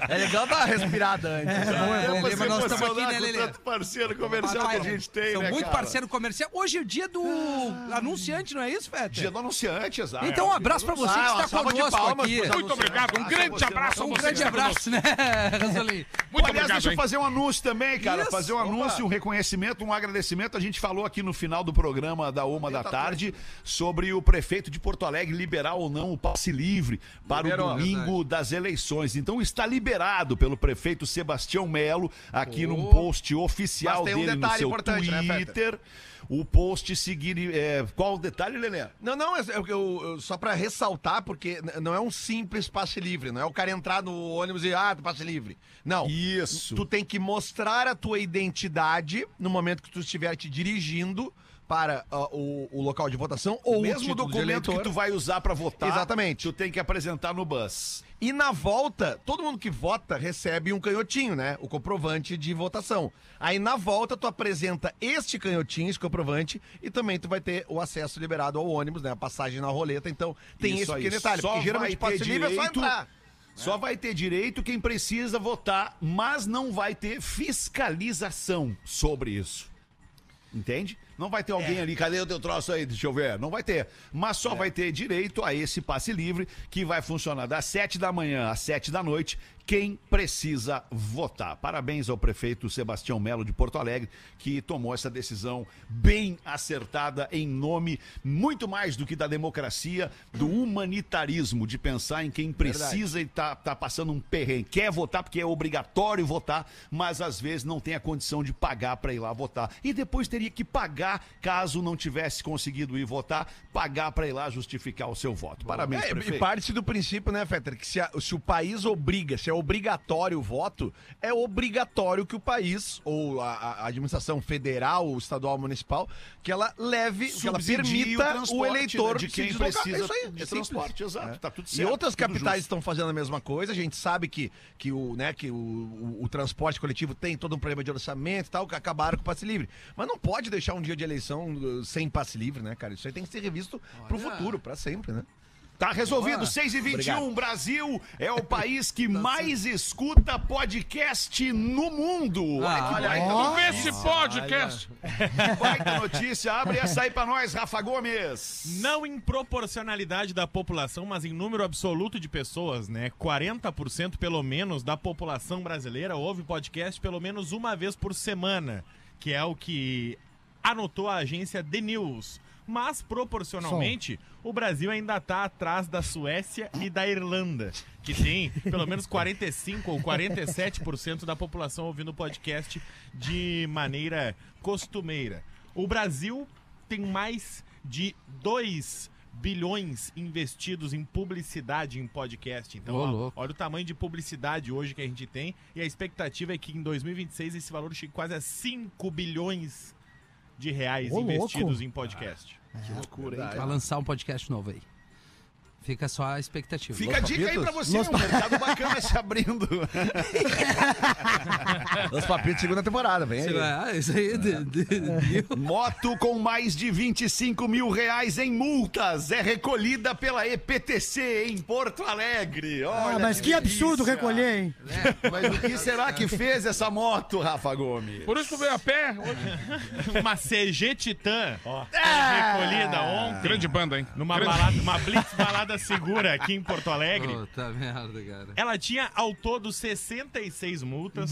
É 0.09 0.19
legal 0.19 0.47
dar 0.47 0.57
uma 0.57 0.65
respirada 0.67 1.29
antes. 1.29 1.55
É, 1.55 1.65
bom, 1.65 1.95
é 1.95 2.09
bom. 2.09 2.21
Pra 2.21 2.31
se 2.31 2.37
Mas 2.37 2.49
nós 2.49 2.73
estamos 2.73 2.91
aqui, 2.91 3.13
né, 3.13 3.21
Lelê? 3.21 3.39
tanto 3.39 3.61
parceiro 3.61 4.17
comercial 4.17 4.69
que 4.69 4.77
a 4.77 4.81
gente 4.83 5.11
tem, 5.11 5.33
São 5.33 5.43
né, 5.43 5.51
muito 5.51 5.65
cara? 5.65 5.77
parceiro 5.77 6.09
comercial. 6.09 6.51
Hoje 6.53 6.79
é 6.79 6.81
o 6.81 6.85
dia 6.85 7.09
do 7.09 7.23
anunciante, 7.93 8.55
não 8.55 8.63
é 8.63 8.71
isso, 8.71 8.91
Fete? 8.91 9.21
Dia 9.21 9.31
do 9.31 9.39
anunciante, 9.39 10.01
exato. 10.01 10.24
Então, 10.29 10.49
um 10.49 10.53
abraço 10.53 10.85
pra 10.85 10.95
você 10.95 11.13
que 11.15 11.19
Ah, 11.21 11.35
uma 11.35 11.45
está 11.45 11.63
conosco 11.63 11.91
palmas 11.91 12.25
aqui. 12.27 12.49
Muito 12.49 12.73
obrigado, 12.73 13.19
um 13.21 13.25
grande 13.25 13.65
abraço 13.65 14.03
a 14.03 14.07
Um 14.07 14.09
você. 14.11 14.23
grande 14.23 14.35
que 14.43 14.49
está 14.49 14.49
abraço, 14.49 14.91
né, 14.91 15.03
Rosalie? 15.63 16.07
Muito 16.33 16.47
Aliás, 16.47 16.49
obrigado, 16.49 16.73
deixa 16.73 16.91
eu 16.91 16.97
fazer 16.97 17.17
um 17.19 17.25
anúncio 17.25 17.63
também, 17.63 17.99
cara. 18.01 18.23
Isso, 18.23 18.31
fazer 18.31 18.53
um 18.53 18.59
anúncio, 18.59 19.05
um 19.05 19.09
reconhecimento, 19.09 19.85
um 19.85 19.93
agradecimento. 19.93 20.57
A 20.57 20.61
gente 20.61 20.81
falou 20.81 21.05
aqui 21.05 21.23
no 21.23 21.33
final 21.33 21.63
do 21.65 21.73
programa 21.73 22.31
da 22.33 22.45
uma 22.45 22.71
da 22.71 22.83
tarde 22.85 23.35
sobre 23.63 24.13
o 24.13 24.21
prefeito 24.23 24.71
de 24.71 24.79
Porto 24.81 25.05
Alegre 25.07 25.35
liberar 25.37 25.75
ou 25.75 25.89
não 25.91 26.13
o 26.13 26.19
passe 26.19 26.51
livre 26.53 27.01
para 27.29 27.43
Liberou. 27.43 27.71
o 27.71 27.75
domingo 27.79 28.25
das 28.25 28.53
eleições. 28.53 29.17
Então 29.17 29.41
está 29.41 29.67
liberado 29.67 30.37
pelo 30.37 30.57
prefeito 30.57 31.07
Sebastião 31.07 31.67
Melo 31.69 32.11
aqui 32.33 32.67
num 32.67 32.87
post 32.87 33.35
oficial 33.35 34.03
Mas 34.03 34.05
tem 34.07 34.15
um 34.15 34.19
dele 34.27 34.31
no 34.37 34.41
detalhe 34.41 34.59
seu 34.59 34.69
importante, 34.69 35.11
né? 35.11 35.23
Twitter. 35.23 35.79
O 36.29 36.45
post 36.45 36.95
seguir. 36.97 37.55
é, 37.55 37.85
qual 37.97 38.15
o 38.15 38.19
detalhe, 38.19 38.57
Lelê? 38.59 38.87
Não, 39.01 39.17
não, 39.17 39.37
é- 39.37 39.41
eu, 39.55 39.67
eu- 39.67 40.21
só 40.21 40.37
pra 40.37 40.53
ressaltar, 40.55 41.23
porque 41.23 41.61
não 41.83 41.95
é 41.95 42.01
um 42.01 42.11
simples 42.11 42.69
passe 42.69 43.01
livre, 43.01 43.31
não 43.33 43.41
é 43.41 43.45
o 43.45 43.53
cara 43.53 43.71
entrar 43.71 44.03
no 44.03 44.31
ônibus 44.31 44.65
e, 44.65 44.73
ah, 44.75 44.97
passe 45.03 45.23
livre. 45.25 45.57
Não. 45.85 46.07
Isso. 46.07 46.75
Tu 46.75 46.85
tem 46.87 47.05
que 47.05 47.19
mostrar 47.19 47.87
a 47.87 47.95
tua 47.95 48.19
identidade 48.19 49.27
no 49.39 49.51
momento 49.51 49.83
que 49.83 49.91
tu 49.91 50.01
estiver 50.01 50.35
te 50.37 50.49
dirigindo 50.49 51.33
para 51.67 52.05
ah, 52.11 52.29
o, 52.31 52.69
o 52.71 52.83
local 52.83 53.09
de 53.09 53.17
votação 53.17 53.59
ou 53.65 53.77
O 53.77 53.79
o 53.79 53.83
mesmo 53.83 54.01
de 54.09 54.15
documento 54.15 54.71
que 54.71 54.83
tu 54.83 54.93
vai 54.93 55.11
usar 55.11 55.41
pra 55.41 55.55
votar. 55.55 55.89
Exatamente. 55.89 56.43
Tu 56.43 56.53
tem 56.53 56.71
que 56.71 56.79
apresentar 56.79 57.33
no 57.35 57.45
bus. 57.45 58.05
E 58.25 58.33
na 58.33 58.53
volta, 58.53 59.21
todo 59.27 59.43
mundo 59.43 59.59
que 59.59 59.69
vota 59.71 60.17
recebe 60.17 60.73
um 60.73 60.81
canhotinho, 60.81 61.37
né? 61.37 61.59
O 61.61 61.69
comprovante 61.69 62.39
de 62.39 62.55
votação. 62.55 63.13
Aí 63.39 63.59
na 63.59 63.77
volta 63.77 64.17
tu 64.17 64.27
apresenta 64.27 64.95
este 64.99 65.39
canhotinho, 65.39 65.91
esse 65.91 66.01
comprovante, 66.01 66.59
e 66.83 66.91
também 66.91 67.19
tu 67.19 67.29
vai 67.29 67.39
ter 67.39 67.67
o 67.69 67.79
acesso 67.83 68.19
liberado 68.19 68.59
ao 68.59 68.67
ônibus, 68.67 69.03
né? 69.03 69.11
A 69.11 69.17
passagem 69.17 69.61
na 69.61 69.67
roleta. 69.67 70.09
Então 70.09 70.35
tem 70.59 70.73
Isso 70.73 70.85
esse 70.85 70.93
pequeno 70.95 71.11
detalhe, 71.17 71.43
Só 71.43 71.49
porque 71.51 71.65
geralmente 71.65 71.99
vai 71.99 72.13
ter 72.13 72.19
passe 72.19 72.31
livre 72.31 72.47
é 72.47 72.55
só 72.55 72.63
direito- 72.63 72.79
entrar. 72.79 73.09
Só 73.55 73.77
vai 73.77 73.95
ter 73.95 74.15
direito 74.15 74.63
quem 74.63 74.81
precisa 74.81 75.39
votar, 75.39 75.95
mas 76.01 76.47
não 76.47 76.73
vai 76.73 76.95
ter 76.95 77.21
fiscalização 77.21 78.75
sobre 78.87 79.33
isso. 79.33 79.71
Entende? 80.53 80.97
Não 81.17 81.31
vai 81.31 81.45
ter 81.45 81.53
alguém 81.53 81.81
ali, 81.81 81.95
cadê 81.95 82.21
o 82.21 82.27
teu 82.27 82.41
troço 82.41 82.73
aí? 82.73 82.85
Deixa 82.85 83.07
eu 83.07 83.13
ver. 83.13 83.39
Não 83.39 83.51
vai 83.51 83.63
ter. 83.63 83.87
Mas 84.13 84.37
só 84.37 84.55
vai 84.55 84.71
ter 84.71 84.91
direito 84.93 85.45
a 85.45 85.55
esse 85.55 85.81
passe 85.81 86.13
livre 86.13 86.49
que 86.71 86.85
vai 86.85 87.01
funcionar 87.01 87.47
das 87.47 87.65
7 87.67 87.99
da 87.99 88.13
manhã 88.13 88.51
às 88.51 88.61
7 88.61 88.91
da 88.91 89.03
noite. 89.03 89.39
Quem 89.67 89.99
precisa 90.11 90.85
votar. 90.91 91.57
Parabéns 91.57 92.11
ao 92.11 92.19
prefeito 92.19 92.69
Sebastião 92.69 93.19
Melo 93.19 93.43
de 93.43 93.53
Porto 93.53 93.79
Alegre, 93.79 94.11
que 94.39 94.61
tomou 94.61 94.93
essa 94.93 95.09
decisão 95.09 95.67
bem 95.89 96.39
acertada 96.45 97.27
em 97.33 97.49
nome 97.49 97.99
muito 98.23 98.69
mais 98.69 98.95
do 98.95 99.07
que 99.07 99.17
da 99.17 99.27
democracia, 99.27 100.13
do 100.35 100.47
humanitarismo, 100.47 101.67
de 101.67 101.79
pensar 101.79 102.25
em 102.25 102.31
quem 102.31 102.53
precisa 102.53 103.19
e 103.21 103.25
tá, 103.27 103.57
tá 103.57 103.75
passando 103.75 104.13
um 104.13 104.21
perrengue. 104.21 104.65
Quer 104.69 104.91
votar 104.93 105.23
porque 105.23 105.41
é 105.41 105.47
obrigatório 105.47 106.27
votar, 106.27 106.71
mas 106.91 107.23
às 107.23 107.41
vezes 107.41 107.65
não 107.65 107.81
tem 107.81 107.95
a 107.95 108.01
condição 108.01 108.45
de 108.45 108.53
pagar 108.53 108.99
para 108.99 109.15
ir 109.15 109.19
lá 109.19 109.33
votar. 109.33 109.71
E 109.83 109.95
depois 109.95 110.29
teria 110.29 110.51
que 110.51 110.63
pagar, 110.65 111.25
caso 111.41 111.81
não 111.81 111.97
tivesse 111.97 112.43
conseguido 112.45 112.99
ir 112.99 113.05
votar, 113.07 113.51
pagar 113.73 114.13
para 114.13 114.29
ir 114.29 114.33
lá 114.35 114.51
justificar 114.51 115.09
o 115.09 115.15
seu 115.17 115.35
voto. 115.35 115.65
Parabéns, 115.65 116.05
É, 116.05 116.11
e 116.11 116.15
prefeito. 116.15 116.39
parte 116.39 116.71
do 116.73 116.83
princípio, 116.83 117.33
né, 117.33 117.47
Fetter, 117.47 117.79
que 117.79 117.87
se, 117.87 117.99
a- 117.99 118.11
se 118.21 118.35
o 118.35 118.39
país 118.39 118.85
obriga, 118.85 119.39
se 119.39 119.54
é 119.55 119.59
obrigatório 119.59 120.39
o 120.39 120.43
voto, 120.43 120.93
é 121.23 121.33
obrigatório 121.33 122.27
que 122.27 122.37
o 122.37 122.41
país, 122.41 123.01
ou 123.05 123.41
a, 123.41 123.53
a 123.55 123.87
administração 123.87 124.41
federal, 124.43 125.17
estadual, 125.17 125.57
municipal, 125.59 126.09
que 126.43 126.51
ela 126.53 126.73
leve, 126.77 127.29
que 127.29 127.49
ela 127.49 127.59
permita 127.59 128.23
o, 128.23 128.33
transporte, 128.33 128.71
eleitor 128.77 129.13
né, 129.15 129.19
de 129.21 129.27
se 129.31 129.35
quem 129.35 129.47
deslocar. 129.49 129.73
precisa 129.83 129.97
É 129.97 130.01
isso 130.05 130.13
aí, 130.13 130.31
de 130.31 130.43
é 130.43 130.47
transporte, 130.47 131.03
exato, 131.03 131.29
É. 131.29 131.35
tá 131.39 131.51
tudo 131.51 131.67
E 131.67 131.71
certo, 131.77 131.91
outras 131.91 132.15
tudo 132.15 132.21
capitais 132.21 132.57
justo. 132.57 132.59
estão 132.67 132.83
fazendo 132.83 133.09
a 133.11 133.13
mesma 133.13 133.41
coisa. 133.41 133.73
A 133.73 133.75
gente 133.75 133.97
sabe 133.97 134.29
que, 134.29 134.51
que, 134.77 134.93
o, 134.93 135.15
né, 135.17 135.33
que 135.33 135.51
o, 135.51 135.55
o- 135.55 136.19
o 136.25 136.29
transporte 136.29 136.81
coletivo 136.81 137.15
tem 137.15 137.37
todo 137.37 137.55
um 137.55 137.59
problema 137.59 137.83
de 137.85 137.91
orçamento 137.91 138.47
e 138.49 138.51
tal, 138.51 138.67
que 138.67 138.75
acabaram 138.75 139.17
com 139.17 139.23
o 139.23 139.25
passe 139.25 139.45
livre. 139.47 139.69
Mas 139.97 140.07
não 140.07 140.19
pode 140.19 140.51
deixar 140.51 140.75
um 140.75 140.83
dia 140.83 140.97
de 140.97 141.05
eleição 141.05 141.53
uh, 141.53 141.85
sem 141.85 142.09
passe 142.09 142.37
livre, 142.37 142.63
né, 142.63 142.75
cara? 142.75 142.95
Isso 142.95 143.07
aí 143.07 143.13
tem 143.13 143.23
que 143.23 143.29
ser 143.31 143.41
revisto 143.41 143.81
pro 144.09 144.19
futuro, 144.19 144.59
pra 144.59 144.75
sempre, 144.77 145.13
né? 145.13 145.23
Tá 145.79 145.91
resolvido, 145.91 146.39
Boa. 146.39 146.47
6 146.47 146.75
e 146.75 146.81
21 146.81 146.95
Obrigado. 146.95 147.35
Brasil 147.35 148.01
é 148.19 148.31
o 148.31 148.43
país 148.45 148.91
que 148.93 149.09
mais 149.09 149.67
escuta 149.67 150.39
podcast 150.39 151.53
no 151.53 151.91
mundo. 151.91 152.65
Ah, 152.65 152.69
Olha 152.69 152.83
que 152.83 152.93
baita 152.93 153.09
aí. 153.11 153.21
Tu 153.21 153.55
vê 153.55 153.69
esse 153.79 154.03
podcast? 154.03 154.89
baita 155.59 155.99
notícia. 155.99 156.53
Abre 156.53 156.79
essa 156.79 157.03
aí 157.03 157.11
pra 157.11 157.27
nós, 157.27 157.53
Rafa 157.55 157.83
Gomes. 157.83 158.79
Não 158.81 159.05
em 159.05 159.19
proporcionalidade 159.19 160.33
da 160.33 160.47
população, 160.47 161.05
mas 161.07 161.25
em 161.25 161.33
número 161.33 161.65
absoluto 161.65 162.21
de 162.21 162.29
pessoas, 162.29 162.89
né? 162.89 163.11
40% 163.21 164.17
pelo 164.17 164.43
menos 164.43 164.83
da 164.83 164.97
população 164.97 165.61
brasileira 165.63 166.15
ouve 166.17 166.43
podcast 166.43 167.01
pelo 167.01 167.21
menos 167.21 167.51
uma 167.53 167.75
vez 167.75 167.97
por 167.97 168.15
semana, 168.15 168.85
que 169.19 169.33
é 169.33 169.43
o 169.43 169.55
que 169.55 170.17
anotou 170.63 171.09
a 171.09 171.17
agência 171.17 171.63
The 171.65 171.81
News. 171.81 172.41
Mas 172.67 173.03
proporcionalmente, 173.03 174.19
o 174.43 174.53
Brasil 174.53 174.91
ainda 174.91 175.17
está 175.19 175.45
atrás 175.45 175.87
da 175.87 176.01
Suécia 176.01 176.71
e 176.81 176.89
da 176.89 177.07
Irlanda, 177.07 177.73
que 178.03 178.15
tem 178.15 178.51
pelo 178.51 178.87
menos 178.87 179.07
45 179.07 179.91
ou 179.91 180.01
47% 180.01 181.25
da 181.25 181.37
população 181.37 181.87
ouvindo 181.87 182.15
podcast 182.15 182.81
de 183.13 183.67
maneira 183.69 184.35
costumeira. 184.63 185.45
O 185.75 185.87
Brasil 185.87 186.47
tem 186.89 187.01
mais 187.01 187.65
de 187.85 188.15
2 188.43 189.11
bilhões 189.35 190.13
investidos 190.17 190.93
em 190.93 191.05
publicidade 191.05 191.99
em 191.99 192.07
podcast. 192.07 192.79
Então, 192.79 192.95
ó, 192.97 193.33
olha 193.35 193.51
o 193.51 193.55
tamanho 193.55 193.85
de 193.85 193.95
publicidade 193.95 194.73
hoje 194.73 194.95
que 194.95 195.03
a 195.03 195.07
gente 195.07 195.27
tem. 195.27 195.55
E 195.75 195.81
a 195.81 195.85
expectativa 195.85 196.55
é 196.55 196.59
que 196.59 196.77
em 196.77 196.83
2026 196.83 197.57
esse 197.57 197.73
valor 197.73 197.93
chegue 197.95 198.13
quase 198.13 198.35
a 198.35 198.41
5 198.41 199.11
bilhões 199.11 199.95
de 200.59 200.71
reais 200.71 201.11
Ô, 201.11 201.17
louco. 201.17 201.33
investidos 201.33 201.81
em 201.81 201.91
podcast. 201.91 202.59
Vai 203.57 203.67
lançar 203.67 203.99
um 203.99 204.05
podcast 204.05 204.51
novo 204.51 204.71
aí. 204.71 204.83
Fica 205.85 206.09
só 206.09 206.25
a 206.25 206.41
expectativa. 206.41 206.97
Fica 206.99 207.19
a 207.19 207.21
dica 207.21 207.51
aí 207.51 207.59
pra 207.59 207.71
você, 207.71 207.99
um 207.99 208.19
mercado 208.19 208.59
bacana 208.59 208.99
se 209.03 209.17
abrindo. 209.19 209.69
Os 212.11 212.25
papitos 212.25 212.55
de 212.57 212.61
segunda 212.63 212.83
temporada, 212.83 213.27
vem 213.27 213.43
aí. 213.43 213.59
Ah, 213.59 213.91
isso 213.95 214.17
aí. 214.17 214.39
de- 214.39 214.65
de- 214.65 214.85
de- 214.87 215.45
Moto 215.57 216.17
com 216.19 216.39
mais 216.39 216.75
de 216.75 216.91
25 216.91 217.69
mil 217.69 217.91
reais 217.91 218.39
em 218.39 218.51
multas 218.51 219.31
é 219.31 219.43
recolhida 219.43 220.15
pela 220.15 220.47
EPTC 220.49 221.47
em 221.51 221.59
Porto 221.59 222.03
Alegre. 222.03 222.83
Olha 222.85 223.17
Ah, 223.17 223.19
mas 223.19 223.41
que 223.41 223.53
absurdo 223.53 224.05
delícia. 224.05 224.15
recolher, 224.15 224.59
hein? 224.65 224.75
Mas 225.31 225.55
o 225.55 225.61
que 225.61 225.77
será 225.77 226.11
que 226.13 226.27
fez 226.27 226.65
essa 226.65 226.91
moto, 226.91 227.41
Rafa 227.41 227.75
Gomes? 227.75 228.25
Por 228.25 228.39
isso 228.39 228.49
tu 228.51 228.57
veio 228.57 228.73
a 228.73 228.79
pé. 228.79 229.15
Uma 230.19 230.35
CG 230.37 230.95
Titã 230.95 231.59
recolhida 231.63 233.03
ontem. 233.03 233.43
Grande 233.43 233.69
banda, 233.69 233.99
hein? 233.99 234.07
Numa 234.17 234.37
Grande- 234.39 234.57
balada, 234.59 234.81
uma 234.81 234.99
blitz 234.99 235.33
balada 235.37 235.74
segura 235.79 236.35
aqui 236.35 236.55
em 236.55 236.63
Porto 236.63 236.91
Alegre. 236.91 237.33
Puta 237.33 237.69
merda, 237.71 238.23
cara. 238.23 238.49
Ela 238.57 238.79
tinha 238.79 239.11
ao 239.15 239.35
todo 239.35 239.73
66 239.73 240.83
multas, 240.83 241.31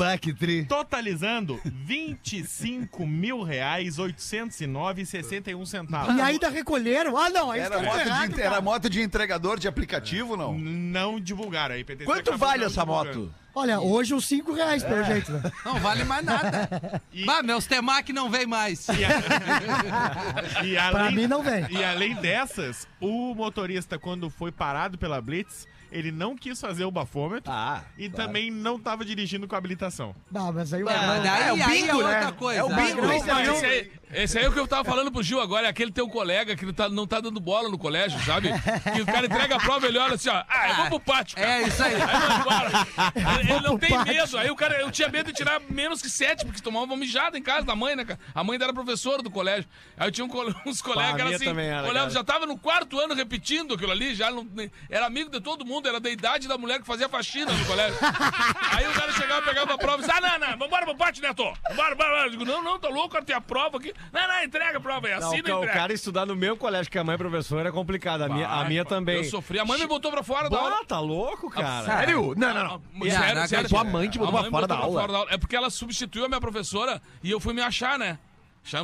totalizando 0.68 1.60
25 1.64 3.06
mil 3.06 3.42
reais, 3.42 3.98
809 3.98 5.02
e 5.02 5.06
61 5.06 5.66
centavos. 5.66 6.14
E 6.16 6.20
ainda 6.20 6.48
recolheram? 6.48 7.16
Ah, 7.16 7.30
não, 7.30 7.50
aí 7.50 7.60
Era 7.60 7.80
moto, 7.82 7.98
errado, 7.98 8.28
de, 8.30 8.34
cara. 8.36 8.46
era 8.46 8.60
moto 8.60 8.90
de 8.90 9.00
entregador 9.02 9.58
de 9.58 9.68
aplicativo, 9.68 10.36
não? 10.36 10.56
Não 10.58 11.20
divulgaram, 11.20 11.74
a 11.74 11.78
IPTC 11.78 12.04
Quanto 12.04 12.36
vale 12.36 12.64
essa 12.64 12.82
divulgando. 12.82 13.20
moto? 13.20 13.34
Olha, 13.54 13.80
hoje 13.80 14.14
uns 14.14 14.26
5 14.26 14.52
reais, 14.54 14.82
pelo 14.82 15.04
jeito, 15.04 15.30
né? 15.32 15.42
Não 15.64 15.74
vale 15.78 16.04
mais 16.04 16.24
nada. 16.24 17.02
E- 17.12 17.24
Bah, 17.26 17.42
meus 17.42 17.66
Temac 17.66 18.10
não 18.12 18.30
vem 18.30 18.46
mais. 18.46 18.86
E, 18.88 19.04
a- 19.04 20.64
e 20.64 20.74
Pra 20.90 21.00
além, 21.04 21.14
mim 21.16 21.26
não 21.26 21.42
vem. 21.42 21.66
e 21.70 21.84
além 21.84 22.14
dessas, 22.14 22.86
o 23.00 23.34
motorista, 23.34 23.98
quando 23.98 24.30
foi 24.30 24.50
parado 24.50 24.96
pela 24.96 25.20
Blitz, 25.20 25.66
ele 25.90 26.10
não 26.10 26.34
quis 26.34 26.58
fazer 26.58 26.86
o 26.86 26.90
bafômetro 26.90 27.52
Ah, 27.52 27.82
e 27.98 28.08
também 28.08 28.50
não 28.50 28.76
estava 28.76 29.04
dirigindo 29.04 29.46
com 29.46 29.54
habilitação. 29.54 30.14
Ah, 30.34 30.50
mas 30.50 30.72
aí 30.72 30.82
o 30.82 30.88
É, 30.88 31.06
mas 31.06 31.22
daí, 31.22 31.42
é 31.48 31.52
o 31.52 31.54
aí 31.54 31.60
é 31.60 31.66
bingo, 31.66 31.98
né? 32.02 32.14
outra 32.16 32.32
coisa. 32.32 32.60
É 32.60 32.64
o 32.64 32.68
bingo, 32.74 33.02
não- 33.02 33.12
esse 33.54 33.66
é 33.66 33.90
Esse 34.12 34.38
aí, 34.38 34.44
é 34.44 34.48
o 34.48 34.52
que 34.52 34.58
eu 34.58 34.66
tava 34.68 34.84
falando 34.84 35.10
pro 35.10 35.22
Gil 35.22 35.40
agora, 35.40 35.66
é 35.66 35.70
aquele 35.70 35.90
teu 35.90 36.06
colega 36.08 36.54
que 36.54 36.66
não 36.66 36.72
tá, 36.72 36.88
não 36.88 37.06
tá 37.06 37.20
dando 37.20 37.40
bola 37.40 37.68
no 37.68 37.78
colégio, 37.78 38.20
sabe? 38.24 38.50
Que 38.94 39.00
o 39.00 39.06
cara 39.06 39.26
entrega 39.26 39.56
a 39.56 39.58
prova 39.58 39.86
e 39.86 39.88
ele 39.88 39.98
olha 39.98 40.14
assim, 40.14 40.28
ó, 40.28 40.44
ah, 40.46 40.68
eu 40.68 40.74
vou 40.76 40.86
pro 40.90 41.00
pátio. 41.00 41.36
cara. 41.36 41.50
É 41.50 41.62
isso 41.62 41.82
aí. 41.82 41.94
Aí 41.94 42.40
embora. 42.40 43.40
Ele, 43.40 43.52
ele 43.52 43.60
não 43.60 43.78
tem 43.78 43.90
pátio. 43.90 44.14
medo. 44.14 44.38
Aí 44.38 44.50
o 44.50 44.56
cara, 44.56 44.80
eu 44.80 44.90
tinha 44.90 45.08
medo 45.08 45.32
de 45.32 45.32
tirar 45.32 45.60
menos 45.68 46.02
que 46.02 46.10
sete, 46.10 46.44
porque 46.44 46.60
tomava 46.60 46.84
uma 46.84 46.96
mijada 46.96 47.38
em 47.38 47.42
casa 47.42 47.64
da 47.64 47.74
mãe, 47.74 47.96
né, 47.96 48.04
cara? 48.04 48.20
A 48.34 48.44
mãe 48.44 48.58
era 48.60 48.72
professora 48.72 49.22
do 49.22 49.30
colégio. 49.30 49.68
Aí 49.96 50.08
eu 50.08 50.12
tinha 50.12 50.26
um 50.26 50.30
uns 50.66 50.82
colegas 50.82 51.14
que 51.14 51.20
era 51.20 51.24
minha 51.24 51.36
assim, 51.36 51.60
era, 51.60 51.88
olhava, 51.88 52.10
já 52.10 52.22
tava 52.22 52.46
no 52.46 52.58
quarto 52.58 52.98
ano 53.00 53.14
repetindo 53.14 53.74
aquilo 53.74 53.92
ali, 53.92 54.14
já 54.14 54.30
não, 54.30 54.46
era 54.90 55.06
amigo 55.06 55.30
de 55.30 55.40
todo 55.40 55.64
mundo, 55.64 55.88
era 55.88 55.98
da 55.98 56.10
idade 56.10 56.46
da 56.48 56.58
mulher 56.58 56.80
que 56.80 56.86
fazia 56.86 57.08
faxina 57.08 57.52
no 57.52 57.64
colégio. 57.64 57.98
Aí 58.72 58.86
o 58.86 58.92
cara 58.92 59.12
chegava, 59.12 59.42
pegava 59.42 59.74
a 59.74 59.78
prova 59.78 60.02
e 60.02 60.06
disse, 60.06 60.10
ah, 60.10 60.20
não, 60.20 60.48
não, 60.48 60.58
vambora 60.58 60.84
pro 60.84 60.96
pátio, 60.96 61.22
Neto. 61.22 61.44
Vambora, 61.70 61.94
vambora. 61.94 62.26
Eu 62.26 62.30
digo, 62.30 62.44
não, 62.44 62.62
não, 62.62 62.78
tá 62.78 62.88
louco, 62.88 63.10
cara, 63.10 63.24
tem 63.24 63.34
a 63.34 63.40
prova 63.40 63.78
aqui. 63.78 63.92
Não, 64.12 64.26
não, 64.28 64.42
entrega 64.44 64.78
a 64.78 64.80
prova 64.80 65.06
aí, 65.06 65.18
Não, 65.20 65.28
assina 65.28 65.48
e 65.48 65.52
o 65.52 65.56
entrega. 65.58 65.72
cara 65.72 65.92
estudar 65.92 66.26
no 66.26 66.34
mesmo 66.34 66.56
colégio 66.56 66.90
que 66.90 66.98
a 66.98 67.04
mãe 67.04 67.14
é 67.14 67.18
professora 67.18 67.68
é 67.68 67.72
complicado. 67.72 68.22
A 68.22 68.28
minha, 68.28 68.48
a 68.48 68.64
minha 68.64 68.84
também. 68.84 69.16
Eu 69.18 69.24
sofri. 69.24 69.58
A 69.58 69.64
mãe 69.64 69.78
me 69.78 69.86
botou 69.86 70.10
pra 70.10 70.22
fora 70.22 70.48
da 70.50 70.58
aula. 70.58 70.70
Bah, 70.70 70.84
tá 70.86 71.00
louco, 71.00 71.50
cara? 71.50 71.84
Sério? 71.84 72.34
Não, 72.36 72.54
não, 72.54 72.64
não. 72.64 72.74
Ah, 72.74 73.10
Sério, 73.10 73.34
não 73.40 73.46
sério. 73.48 73.68
Tua 73.68 73.84
mãe 73.84 74.08
te 74.08 74.18
botou 74.18 74.38
A 74.38 74.42
pra 74.42 74.50
fora 74.50 74.66
da 74.66 74.76
aula. 74.76 75.26
É 75.30 75.38
porque 75.38 75.54
ela 75.56 75.70
substituiu 75.70 76.24
a 76.24 76.28
minha 76.28 76.40
professora 76.40 77.00
e 77.22 77.30
eu 77.30 77.38
fui 77.40 77.52
me 77.54 77.62
achar, 77.62 77.98
né? 77.98 78.18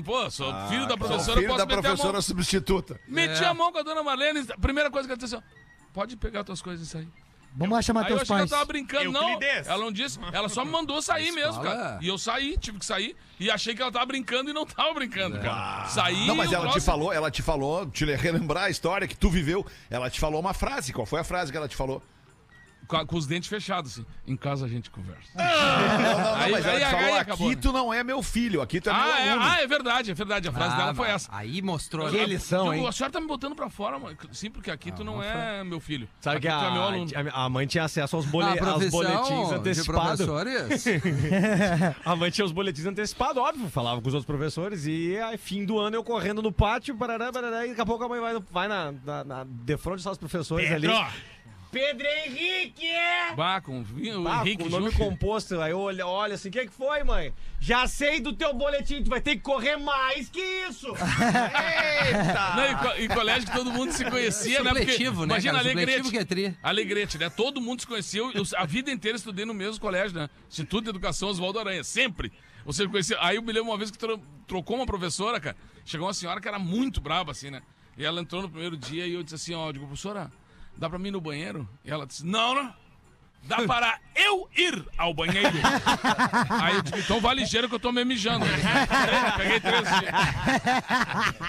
Pô, 0.04 0.28
sou 0.30 0.52
filho 0.68 0.86
da 0.88 0.96
professora, 0.96 1.34
filho 1.38 1.46
posso 1.52 1.58
da 1.58 1.66
meter 1.66 1.78
a 1.78 1.82
professora 1.82 2.12
mão. 2.14 2.22
substituta. 2.22 3.00
Meti 3.06 3.44
a 3.44 3.54
mão 3.54 3.70
com 3.70 3.78
a 3.78 3.82
dona 3.82 4.02
Marlene, 4.02 4.44
a 4.50 4.58
primeira 4.58 4.90
coisa 4.90 5.06
que 5.06 5.12
ela 5.12 5.18
disse 5.18 5.36
assim, 5.36 5.44
pode 5.94 6.16
pegar 6.16 6.42
tuas 6.42 6.60
coisas 6.60 6.84
e 6.86 6.90
sair. 6.90 7.08
Vamos 7.56 7.74
lá 7.74 7.82
chamar 7.82 8.00
Aí 8.06 8.12
eu 8.12 8.16
teus 8.18 8.22
achei 8.22 8.26
que 8.26 8.32
ela 8.32 8.40
pais. 8.40 8.50
tava 8.50 8.64
brincando, 8.66 9.10
não. 9.12 9.30
Euclides. 9.30 9.66
Ela 9.66 9.84
não 9.84 9.90
disse, 9.92 10.18
ela 10.32 10.48
só 10.48 10.64
me 10.64 10.70
mandou 10.70 11.02
sair 11.02 11.32
mesmo, 11.32 11.60
cara. 11.62 11.98
E 12.00 12.06
eu 12.08 12.16
saí, 12.16 12.56
tive 12.56 12.78
que 12.78 12.86
sair. 12.86 13.16
E 13.40 13.50
achei 13.50 13.74
que 13.74 13.82
ela 13.82 13.90
tava 13.90 14.06
brincando 14.06 14.50
e 14.50 14.52
não 14.52 14.64
tava 14.64 14.94
brincando, 14.94 15.38
cara. 15.40 15.86
Saí. 15.86 16.26
Não, 16.26 16.36
mas 16.36 16.52
ela 16.52 16.66
te 16.66 16.70
troço- 16.72 16.86
falou, 16.86 17.12
ela 17.12 17.30
te 17.30 17.42
falou, 17.42 17.88
te 17.90 18.04
relembrar 18.04 18.64
a 18.64 18.70
história 18.70 19.08
que 19.08 19.16
tu 19.16 19.28
viveu. 19.28 19.66
Ela 19.90 20.08
te 20.08 20.20
falou 20.20 20.40
uma 20.40 20.54
frase. 20.54 20.92
Qual 20.92 21.06
foi 21.06 21.20
a 21.20 21.24
frase 21.24 21.50
que 21.50 21.56
ela 21.58 21.68
te 21.68 21.74
falou? 21.76 22.02
Com, 22.88 23.06
com 23.06 23.16
os 23.16 23.26
dentes 23.26 23.48
fechados, 23.50 23.92
assim. 23.92 24.06
Em 24.26 24.34
casa 24.34 24.64
a 24.64 24.68
gente 24.68 24.90
conversa. 24.90 25.28
Não, 25.34 25.44
não, 25.44 26.34
Aí- 26.36 26.50
mas 26.52 26.64
ela 26.64 26.72
aí- 26.74 26.78
te 26.80 26.84
aí 26.84 26.90
falou, 27.04 27.14
acabou, 27.18 27.46
aqui 27.46 27.56
né? 27.56 27.62
tu 27.62 27.72
não 27.72 27.92
é 27.92 28.02
meu 28.02 28.22
filho, 28.22 28.62
aqui 28.62 28.80
tu 28.80 28.88
é 28.88 28.92
meu 28.94 29.02
Ah 29.02 29.20
é, 29.20 29.30
aluno. 29.30 29.46
ah, 29.46 29.60
é 29.60 29.66
verdade, 29.66 30.10
é 30.10 30.14
verdade. 30.14 30.48
A 30.48 30.52
frase 30.52 30.74
dela 30.76 30.94
foi 30.94 31.08
essa. 31.08 31.28
Aí 31.30 31.60
mostrou. 31.60 32.08
Que 32.08 32.24
lição, 32.24 32.70
Digo, 32.70 32.74
hein? 32.74 32.88
A 32.88 32.92
senhora 32.92 33.12
tá 33.12 33.20
me 33.20 33.26
botando 33.26 33.54
pra 33.54 33.68
fora, 33.68 33.98
mãe. 33.98 34.16
Sim, 34.32 34.50
porque 34.50 34.70
aqui 34.70 34.90
tu 34.90 35.04
não 35.04 35.22
é 35.22 35.62
meu 35.64 35.80
filho. 35.80 36.08
Sabe 36.20 36.38
aqui 36.38 36.48
que 36.48 36.52
tu 36.52 36.64
é 36.64 36.70
meu 36.72 36.82
a, 36.82 36.86
aluno. 36.86 37.10
a, 37.34 37.44
a 37.44 37.48
mãe 37.50 37.66
tinha 37.66 37.84
acesso 37.84 38.16
aos, 38.16 38.24
bole, 38.24 38.46
A 38.58 38.70
aos 38.70 38.88
boletins 38.88 39.52
antecipados. 39.52 40.26
A 42.04 42.16
mãe 42.16 42.30
tinha 42.30 42.44
os 42.44 42.52
boletins 42.52 42.86
antecipados, 42.86 43.36
óbvio. 43.42 43.68
Falava 43.68 44.00
com 44.00 44.08
os 44.08 44.14
outros 44.14 44.26
professores 44.26 44.86
e 44.86 45.16
aí, 45.18 45.36
fim 45.36 45.64
do 45.64 45.78
ano 45.78 45.96
eu 45.96 46.02
correndo 46.04 46.40
no 46.42 46.50
pátio, 46.52 46.94
barará, 46.94 47.30
barará, 47.30 47.66
e 47.66 47.70
daqui 47.70 47.80
a 47.80 47.86
pouco 47.86 48.04
a 48.04 48.08
mãe 48.08 48.20
vai, 48.20 48.38
vai 48.50 48.68
na, 48.68 48.92
na, 49.04 49.24
na 49.24 49.44
de 49.44 49.76
frente 49.76 50.02
dos 50.02 50.18
professores 50.18 50.68
Pedro! 50.68 50.96
ali. 50.96 51.06
Pedro 51.70 52.06
Henrique! 52.06 52.86
Bah, 53.36 53.60
com 53.60 53.80
o 53.80 53.84
Ah, 54.28 54.40
Henrique 54.40 54.62
com 54.62 54.68
o 54.68 54.70
nome 54.70 54.90
junto. 54.90 54.96
composto, 54.98 55.60
aí 55.60 55.70
eu 55.72 55.78
olho, 55.78 56.06
olha 56.06 56.34
assim, 56.34 56.48
o 56.48 56.52
que, 56.52 56.66
que 56.66 56.72
foi, 56.72 57.04
mãe? 57.04 57.32
Já 57.60 57.86
sei 57.86 58.20
do 58.20 58.32
teu 58.32 58.54
boletim, 58.54 59.02
tu 59.02 59.10
vai 59.10 59.20
ter 59.20 59.36
que 59.36 59.42
correr 59.42 59.76
mais 59.76 60.28
que 60.30 60.40
isso! 60.68 60.88
Não, 62.56 62.66
em, 62.66 62.76
co- 62.76 62.94
em 63.02 63.08
colégio 63.08 63.46
que 63.48 63.54
todo 63.56 63.70
mundo 63.70 63.92
se 63.92 64.04
conhecia, 64.04 64.62
né? 64.62 64.70
Porque, 64.72 64.98
né, 64.98 65.10
imagina 65.24 65.54
cara? 65.58 65.70
Alegrete. 65.70 66.10
que 66.10 66.18
é 66.18 66.24
tri. 66.24 66.56
Alegrete, 66.62 67.18
né? 67.18 67.28
Todo 67.30 67.60
mundo 67.60 67.80
se 67.80 67.86
conhecia. 67.86 68.20
Eu, 68.20 68.32
a 68.56 68.64
vida 68.66 68.90
inteira 68.90 69.16
estudei 69.16 69.44
no 69.44 69.54
mesmo 69.54 69.80
colégio, 69.80 70.18
né? 70.18 70.28
Instituto 70.48 70.84
de 70.84 70.90
Educação 70.90 71.28
Oswaldo 71.28 71.58
Aranha, 71.58 71.84
sempre. 71.84 72.32
Você 72.64 72.86
conhecia. 72.88 73.16
Aí 73.20 73.36
eu 73.36 73.42
me 73.42 73.52
lembro 73.52 73.70
uma 73.70 73.78
vez 73.78 73.90
que 73.90 73.98
tro- 73.98 74.20
trocou 74.46 74.76
uma 74.76 74.86
professora, 74.86 75.38
cara. 75.40 75.56
Chegou 75.84 76.06
uma 76.06 76.14
senhora 76.14 76.40
que 76.40 76.48
era 76.48 76.58
muito 76.58 77.00
braba, 77.00 77.32
assim, 77.32 77.50
né? 77.50 77.62
E 77.96 78.04
ela 78.04 78.20
entrou 78.20 78.42
no 78.42 78.48
primeiro 78.48 78.76
dia 78.76 79.06
e 79.06 79.12
eu 79.14 79.22
disse 79.22 79.34
assim, 79.34 79.54
ó, 79.54 79.68
eu 79.68 79.72
digo, 79.72 79.86
professora, 79.86 80.30
dá 80.78 80.88
pra 80.88 80.98
mim 80.98 81.08
ir 81.08 81.12
no 81.12 81.20
banheiro? 81.20 81.68
E 81.84 81.90
ela 81.90 82.06
disse, 82.06 82.24
não, 82.24 82.54
não. 82.54 82.72
Dá 83.44 83.64
para 83.66 83.98
eu 84.16 84.48
ir 84.56 84.84
ao 84.98 85.14
banheiro. 85.14 85.48
Aí 86.60 86.74
eu 86.74 86.82
digo, 86.82 86.98
então 86.98 87.20
vá 87.20 87.32
ligeiro 87.32 87.68
que 87.68 87.74
eu 87.74 87.78
tô 87.78 87.92
me 87.92 88.04
mijando. 88.04 88.44
Peguei 89.36 89.60
três 89.60 89.84
dias. 89.84 90.12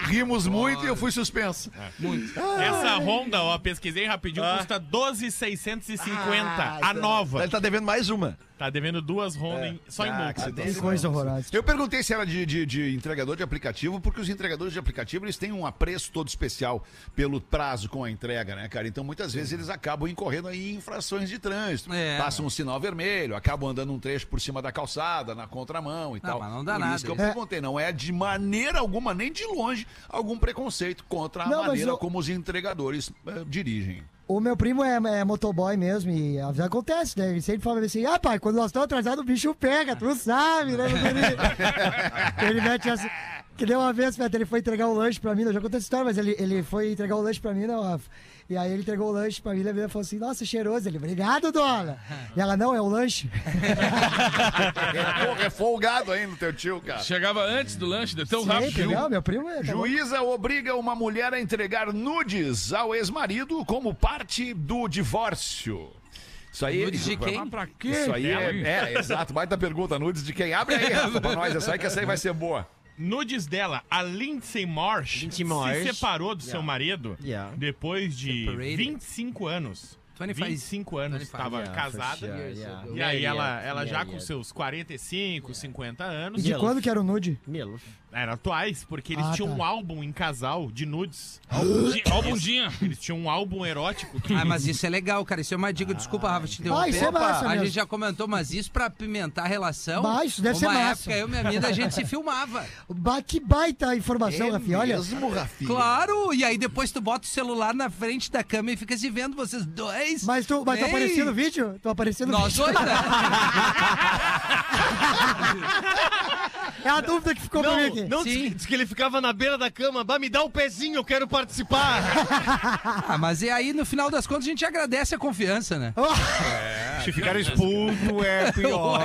Rimos 0.05 0.47
muito 0.47 0.85
e 0.85 0.87
eu 0.87 0.95
fui 0.95 1.11
suspenso. 1.11 1.71
Muito. 1.97 2.39
Essa 2.39 2.97
Honda, 2.97 3.41
ó, 3.41 3.57
pesquisei 3.57 4.05
rapidinho, 4.05 4.45
custa 4.57 4.79
12,650. 4.79 6.79
a 6.81 6.93
nova. 6.93 7.41
Ele 7.41 7.51
tá 7.51 7.59
devendo 7.59 7.85
mais 7.85 8.09
uma. 8.09 8.37
Tá 8.59 8.69
devendo 8.69 9.01
duas 9.01 9.37
Honda 9.37 9.67
em- 9.69 9.79
só 9.87 10.05
em 10.05 10.09
Ah, 10.09 10.33
que 10.33 10.41
multa. 10.41 10.61
Que 10.63 10.75
coisa 10.75 11.07
horrorosa. 11.07 11.47
Eu 11.53 11.63
perguntei 11.63 12.03
se 12.03 12.13
era 12.13 12.25
de, 12.25 12.45
de- 12.45 12.65
de 12.65 12.93
entregador 12.93 13.37
de 13.37 13.41
aplicativo, 13.41 14.01
porque 14.01 14.19
os 14.19 14.27
entregadores 14.27 14.73
de 14.73 14.79
aplicativo 14.79 15.23
eles 15.23 15.37
têm 15.37 15.53
um 15.53 15.65
apreço 15.65 16.11
todo 16.11 16.27
especial 16.27 16.83
pelo 17.15 17.39
prazo 17.39 17.87
com 17.87 18.03
a 18.03 18.11
entrega, 18.11 18.57
né, 18.57 18.67
cara? 18.67 18.85
Então 18.85 19.01
muitas 19.01 19.33
vezes 19.33 19.53
eles 19.53 19.69
acabam 19.69 20.09
incorrendo 20.09 20.49
aí 20.49 20.73
em 20.73 20.75
infrações 20.75 21.29
de 21.29 21.39
trânsito. 21.39 21.93
É. 21.93 22.17
Passam 22.17 22.45
um 22.45 22.49
sinal 22.49 22.77
vermelho, 22.81 23.33
acabam 23.33 23.69
andando 23.69 23.93
um 23.93 23.99
trecho 23.99 24.27
por 24.27 24.41
cima 24.41 24.61
da 24.61 24.73
calçada, 24.73 25.33
na 25.33 25.47
contramão 25.47 26.17
e 26.17 26.19
Não, 26.21 26.29
tal. 26.29 26.39
mas 26.41 26.51
não 26.51 26.65
dá 26.65 26.73
por 26.73 26.79
nada 26.79 26.95
Isso 26.97 27.05
que 27.05 27.11
eu 27.11 27.15
perguntei, 27.15 27.61
não 27.61 27.79
é 27.79 27.93
de 27.93 28.11
maneira 28.11 28.79
alguma, 28.79 29.13
nem 29.13 29.31
de 29.31 29.45
longe, 29.45 29.87
algum 30.09 30.37
preconceito 30.37 31.05
contra 31.05 31.45
a 31.45 31.47
Não, 31.47 31.63
maneira 31.67 31.91
eu- 31.91 31.97
como 31.97 32.19
os 32.19 32.27
entregadores 32.27 33.09
eh, 33.25 33.43
dirigem. 33.47 34.03
O 34.29 34.39
meu 34.39 34.55
primo 34.55 34.83
é, 34.83 34.95
é 34.95 35.23
motoboy 35.23 35.75
mesmo 35.75 36.11
e 36.11 36.39
às 36.39 36.49
vezes 36.49 36.61
acontece, 36.61 37.17
né? 37.17 37.31
Ele 37.31 37.41
sempre 37.41 37.63
fala 37.63 37.79
assim, 37.79 38.05
ah, 38.05 38.19
pai, 38.19 38.37
quando 38.37 38.57
nós 38.57 38.67
estamos 38.67 38.85
atrasados, 38.85 39.23
o 39.23 39.25
bicho 39.25 39.55
pega, 39.55 39.95
tu 39.95 40.13
sabe, 40.13 40.73
né? 40.73 40.85
Ele, 40.85 42.45
ele 42.47 42.61
mete 42.61 42.87
essa... 42.87 43.09
Que 43.57 43.65
deu 43.65 43.79
uma 43.79 43.91
vez, 43.91 44.15
Beto, 44.15 44.37
ele 44.37 44.45
foi 44.45 44.59
entregar 44.59 44.87
o 44.87 44.93
lanche 44.93 45.19
pra 45.19 45.33
mim, 45.33 45.41
eu 45.41 45.51
já 45.51 45.59
contei 45.59 45.79
essa 45.79 45.85
história, 45.85 46.05
mas 46.05 46.15
ele, 46.19 46.35
ele 46.37 46.61
foi 46.61 46.91
entregar 46.91 47.15
o 47.15 47.21
lanche 47.21 47.41
pra 47.41 47.55
mim, 47.55 47.65
né, 47.65 47.73
Rafa? 47.73 48.07
E 48.49 48.57
aí 48.57 48.71
ele 48.71 48.81
entregou 48.81 49.09
o 49.09 49.11
lanche 49.11 49.39
pra 49.39 49.53
mim, 49.53 49.59
ele 49.59 49.87
falou 49.87 50.01
assim, 50.01 50.17
nossa, 50.17 50.43
cheiroso. 50.43 50.89
Ele, 50.89 50.97
obrigado, 50.97 51.51
dona. 51.51 51.99
E 52.35 52.41
ela, 52.41 52.57
não, 52.57 52.73
é 52.73 52.81
o 52.81 52.87
lanche. 52.87 53.29
Porra, 55.23 55.43
é 55.45 55.49
folgado 55.51 56.11
aí 56.11 56.25
no 56.25 56.35
teu 56.35 56.51
tio, 56.51 56.81
cara. 56.81 57.03
Chegava 57.03 57.43
antes 57.43 57.75
do 57.75 57.85
lanche, 57.85 58.15
de 58.15 58.25
tão 58.25 58.43
rápido 58.43 58.69
Sempre, 58.69 58.81
ele... 58.85 58.95
não, 58.95 59.07
meu 59.07 59.21
primo 59.21 59.47
é... 59.47 59.61
tá 59.61 59.73
bom. 59.73 59.85
Juíza 59.85 60.23
obriga 60.23 60.75
uma 60.75 60.95
mulher 60.95 61.31
a 61.31 61.39
entregar 61.39 61.93
nudes 61.93 62.73
ao 62.73 62.95
ex-marido 62.95 63.63
como 63.65 63.93
parte 63.93 64.51
do 64.51 64.87
divórcio. 64.87 65.91
Isso 66.51 66.65
aí. 66.65 66.85
Nudes 66.85 67.05
de 67.05 67.17
quem? 67.17 67.37
Mas 67.37 67.49
pra 67.49 67.67
quê? 67.67 67.89
Isso 67.89 68.11
aí 68.11 68.23
Dela, 68.23 68.43
é, 68.45 68.93
é, 68.95 68.97
exato. 68.97 69.31
Baita 69.31 69.55
pergunta. 69.59 69.99
Nudes 69.99 70.23
de 70.23 70.33
quem? 70.33 70.55
Abre 70.55 70.73
aí, 70.73 70.91
Rafa, 70.91 71.21
pra 71.21 71.35
nós. 71.35 71.55
Essa 71.55 71.73
aí 71.73 71.77
que 71.77 71.85
essa 71.85 71.99
aí 71.99 72.05
vai 72.07 72.17
ser 72.17 72.33
boa. 72.33 72.67
Nudes 72.99 73.47
dela, 73.47 73.81
a 73.89 74.03
Lindsay 74.03 74.65
Marsh, 74.65 75.21
Lindsay 75.23 75.45
Marsh. 75.45 75.87
se 75.87 75.93
separou 75.93 76.35
do 76.35 76.43
seu 76.43 76.61
marido 76.61 77.17
Yeah. 77.23 77.55
depois 77.55 78.15
de 78.17 78.43
Separated. 78.45 78.75
25 78.75 79.47
anos. 79.47 79.97
25. 80.19 80.47
25 80.49 80.97
anos 80.97 81.19
25, 81.19 81.37
estava 81.37 81.57
yeah, 81.61 81.81
casada. 81.81 82.17
sure, 82.17 82.27
yeah. 82.59 82.85
E 82.87 83.01
aí 83.01 83.21
Yeah, 83.21 83.23
ela, 83.23 83.43
yeah, 83.47 83.67
ela 83.69 83.79
já 83.85 83.91
yeah, 83.91 84.03
com 84.05 84.11
yeah. 84.11 84.27
seus 84.27 84.51
45, 84.51 85.53
50 85.53 86.03
anos. 86.03 86.41
E 86.41 86.43
de 86.43 86.55
quando 86.59 86.81
que 86.81 86.89
era 86.89 86.99
o 86.99 87.03
nude? 87.03 87.39
Milf. 87.47 87.81
Eram 88.11 88.33
atuais, 88.33 88.83
porque 88.89 89.13
eles 89.13 89.25
Ah, 89.25 89.31
tinham 89.33 89.49
tá. 89.49 89.55
um 89.55 89.63
álbum 89.63 90.03
em 90.03 90.11
casal 90.11 90.71
de 90.71 90.83
nudes. 90.85 91.39
Albundinha. 92.11 92.71
Eles 92.81 92.97
tinham 92.97 93.19
um 93.19 93.29
álbum 93.29 93.63
erótico. 93.65 94.19
que- 94.19 94.33
Ah, 94.33 94.43
mas 94.43 94.65
isso 94.65 94.83
é 94.85 94.89
legal, 94.89 95.23
cara. 95.23 95.41
Isso 95.41 95.53
é 95.53 95.57
uma 95.57 95.71
dica. 95.71 95.93
Desculpa, 95.93 96.27
Rafa, 96.29 96.47
te 96.47 96.59
interromper. 96.59 96.85
Ah, 96.85 96.89
isso 96.89 97.05
é 97.05 97.11
massa 97.11 97.45
A 97.45 97.49
mesmo. 97.49 97.65
gente 97.65 97.75
já 97.75 97.85
comentou, 97.85 98.27
mas 98.27 98.51
isso 98.51 98.71
pra 98.71 98.87
apimentar 98.87 99.45
a 99.45 99.47
relação. 99.47 100.01
Bah, 100.01 100.25
isso 100.25 100.41
deve 100.41 100.57
ser 100.57 100.65
uma 100.65 100.73
massa. 100.73 101.01
época, 101.03 101.17
eu 101.17 101.27
e 101.27 101.29
minha 101.29 101.41
amiga, 101.41 101.67
a 101.67 101.71
gente 101.71 101.93
se 101.93 102.03
filmava. 102.03 102.65
Ba- 102.89 103.21
que 103.21 103.39
baita 103.39 103.95
informação, 103.95 104.51
Rafinha. 104.51 104.79
Olha. 104.79 104.97
mesmo, 104.97 105.29
Rafinha? 105.29 105.67
Claro! 105.69 106.33
E 106.33 106.43
aí 106.43 106.57
depois 106.57 106.91
tu 106.91 106.99
bota 106.99 107.27
o 107.27 107.29
celular 107.29 107.75
na 107.75 107.89
frente 107.91 108.31
da 108.31 108.43
cama 108.43 108.71
e 108.71 108.77
fica 108.77 108.97
se 108.97 109.07
vendo 109.09 109.35
vocês 109.35 109.63
dois. 109.65 110.23
Mas 110.23 110.47
tu, 110.47 110.63
mas 110.65 110.79
tu 110.79 110.85
Ei! 110.97 111.23
no 111.23 111.33
vídeo? 111.33 111.79
Tu 111.81 111.87
aparecia 111.87 112.25
no 112.25 112.31
Nós 112.31 112.53
vídeo? 112.53 112.65
dois, 112.73 112.85
né? 112.85 112.91
É 116.83 116.89
a 116.89 117.01
dúvida 117.01 117.35
que 117.35 117.41
ficou 117.41 117.61
pra 117.61 117.75
mim 117.75 117.85
aqui. 117.87 118.03
Não, 118.03 118.23
diz 118.23 118.55
diz 118.55 118.65
que 118.65 118.73
ele 118.73 118.85
ficava 118.85 119.19
na 119.21 119.33
beira 119.33 119.57
da 119.57 119.69
cama. 119.69 120.03
Bah, 120.03 120.19
me 120.19 120.29
dá 120.29 120.41
o 120.43 120.49
pezinho, 120.49 120.95
eu 120.95 121.03
quero 121.03 121.27
participar. 121.27 121.99
Ah, 123.09 123.17
mas 123.17 123.41
e 123.41 123.49
aí, 123.49 123.73
no 123.73 123.85
final 123.85 124.09
das 124.09 124.27
contas, 124.27 124.45
a 124.45 124.49
gente 124.49 124.63
agradece 124.65 125.15
a 125.15 125.17
confiança, 125.17 125.79
né? 125.79 125.93
Se 127.03 127.11
ficar 127.11 127.35
expulso 127.35 128.23
é 128.23 128.51
pior. 128.53 129.01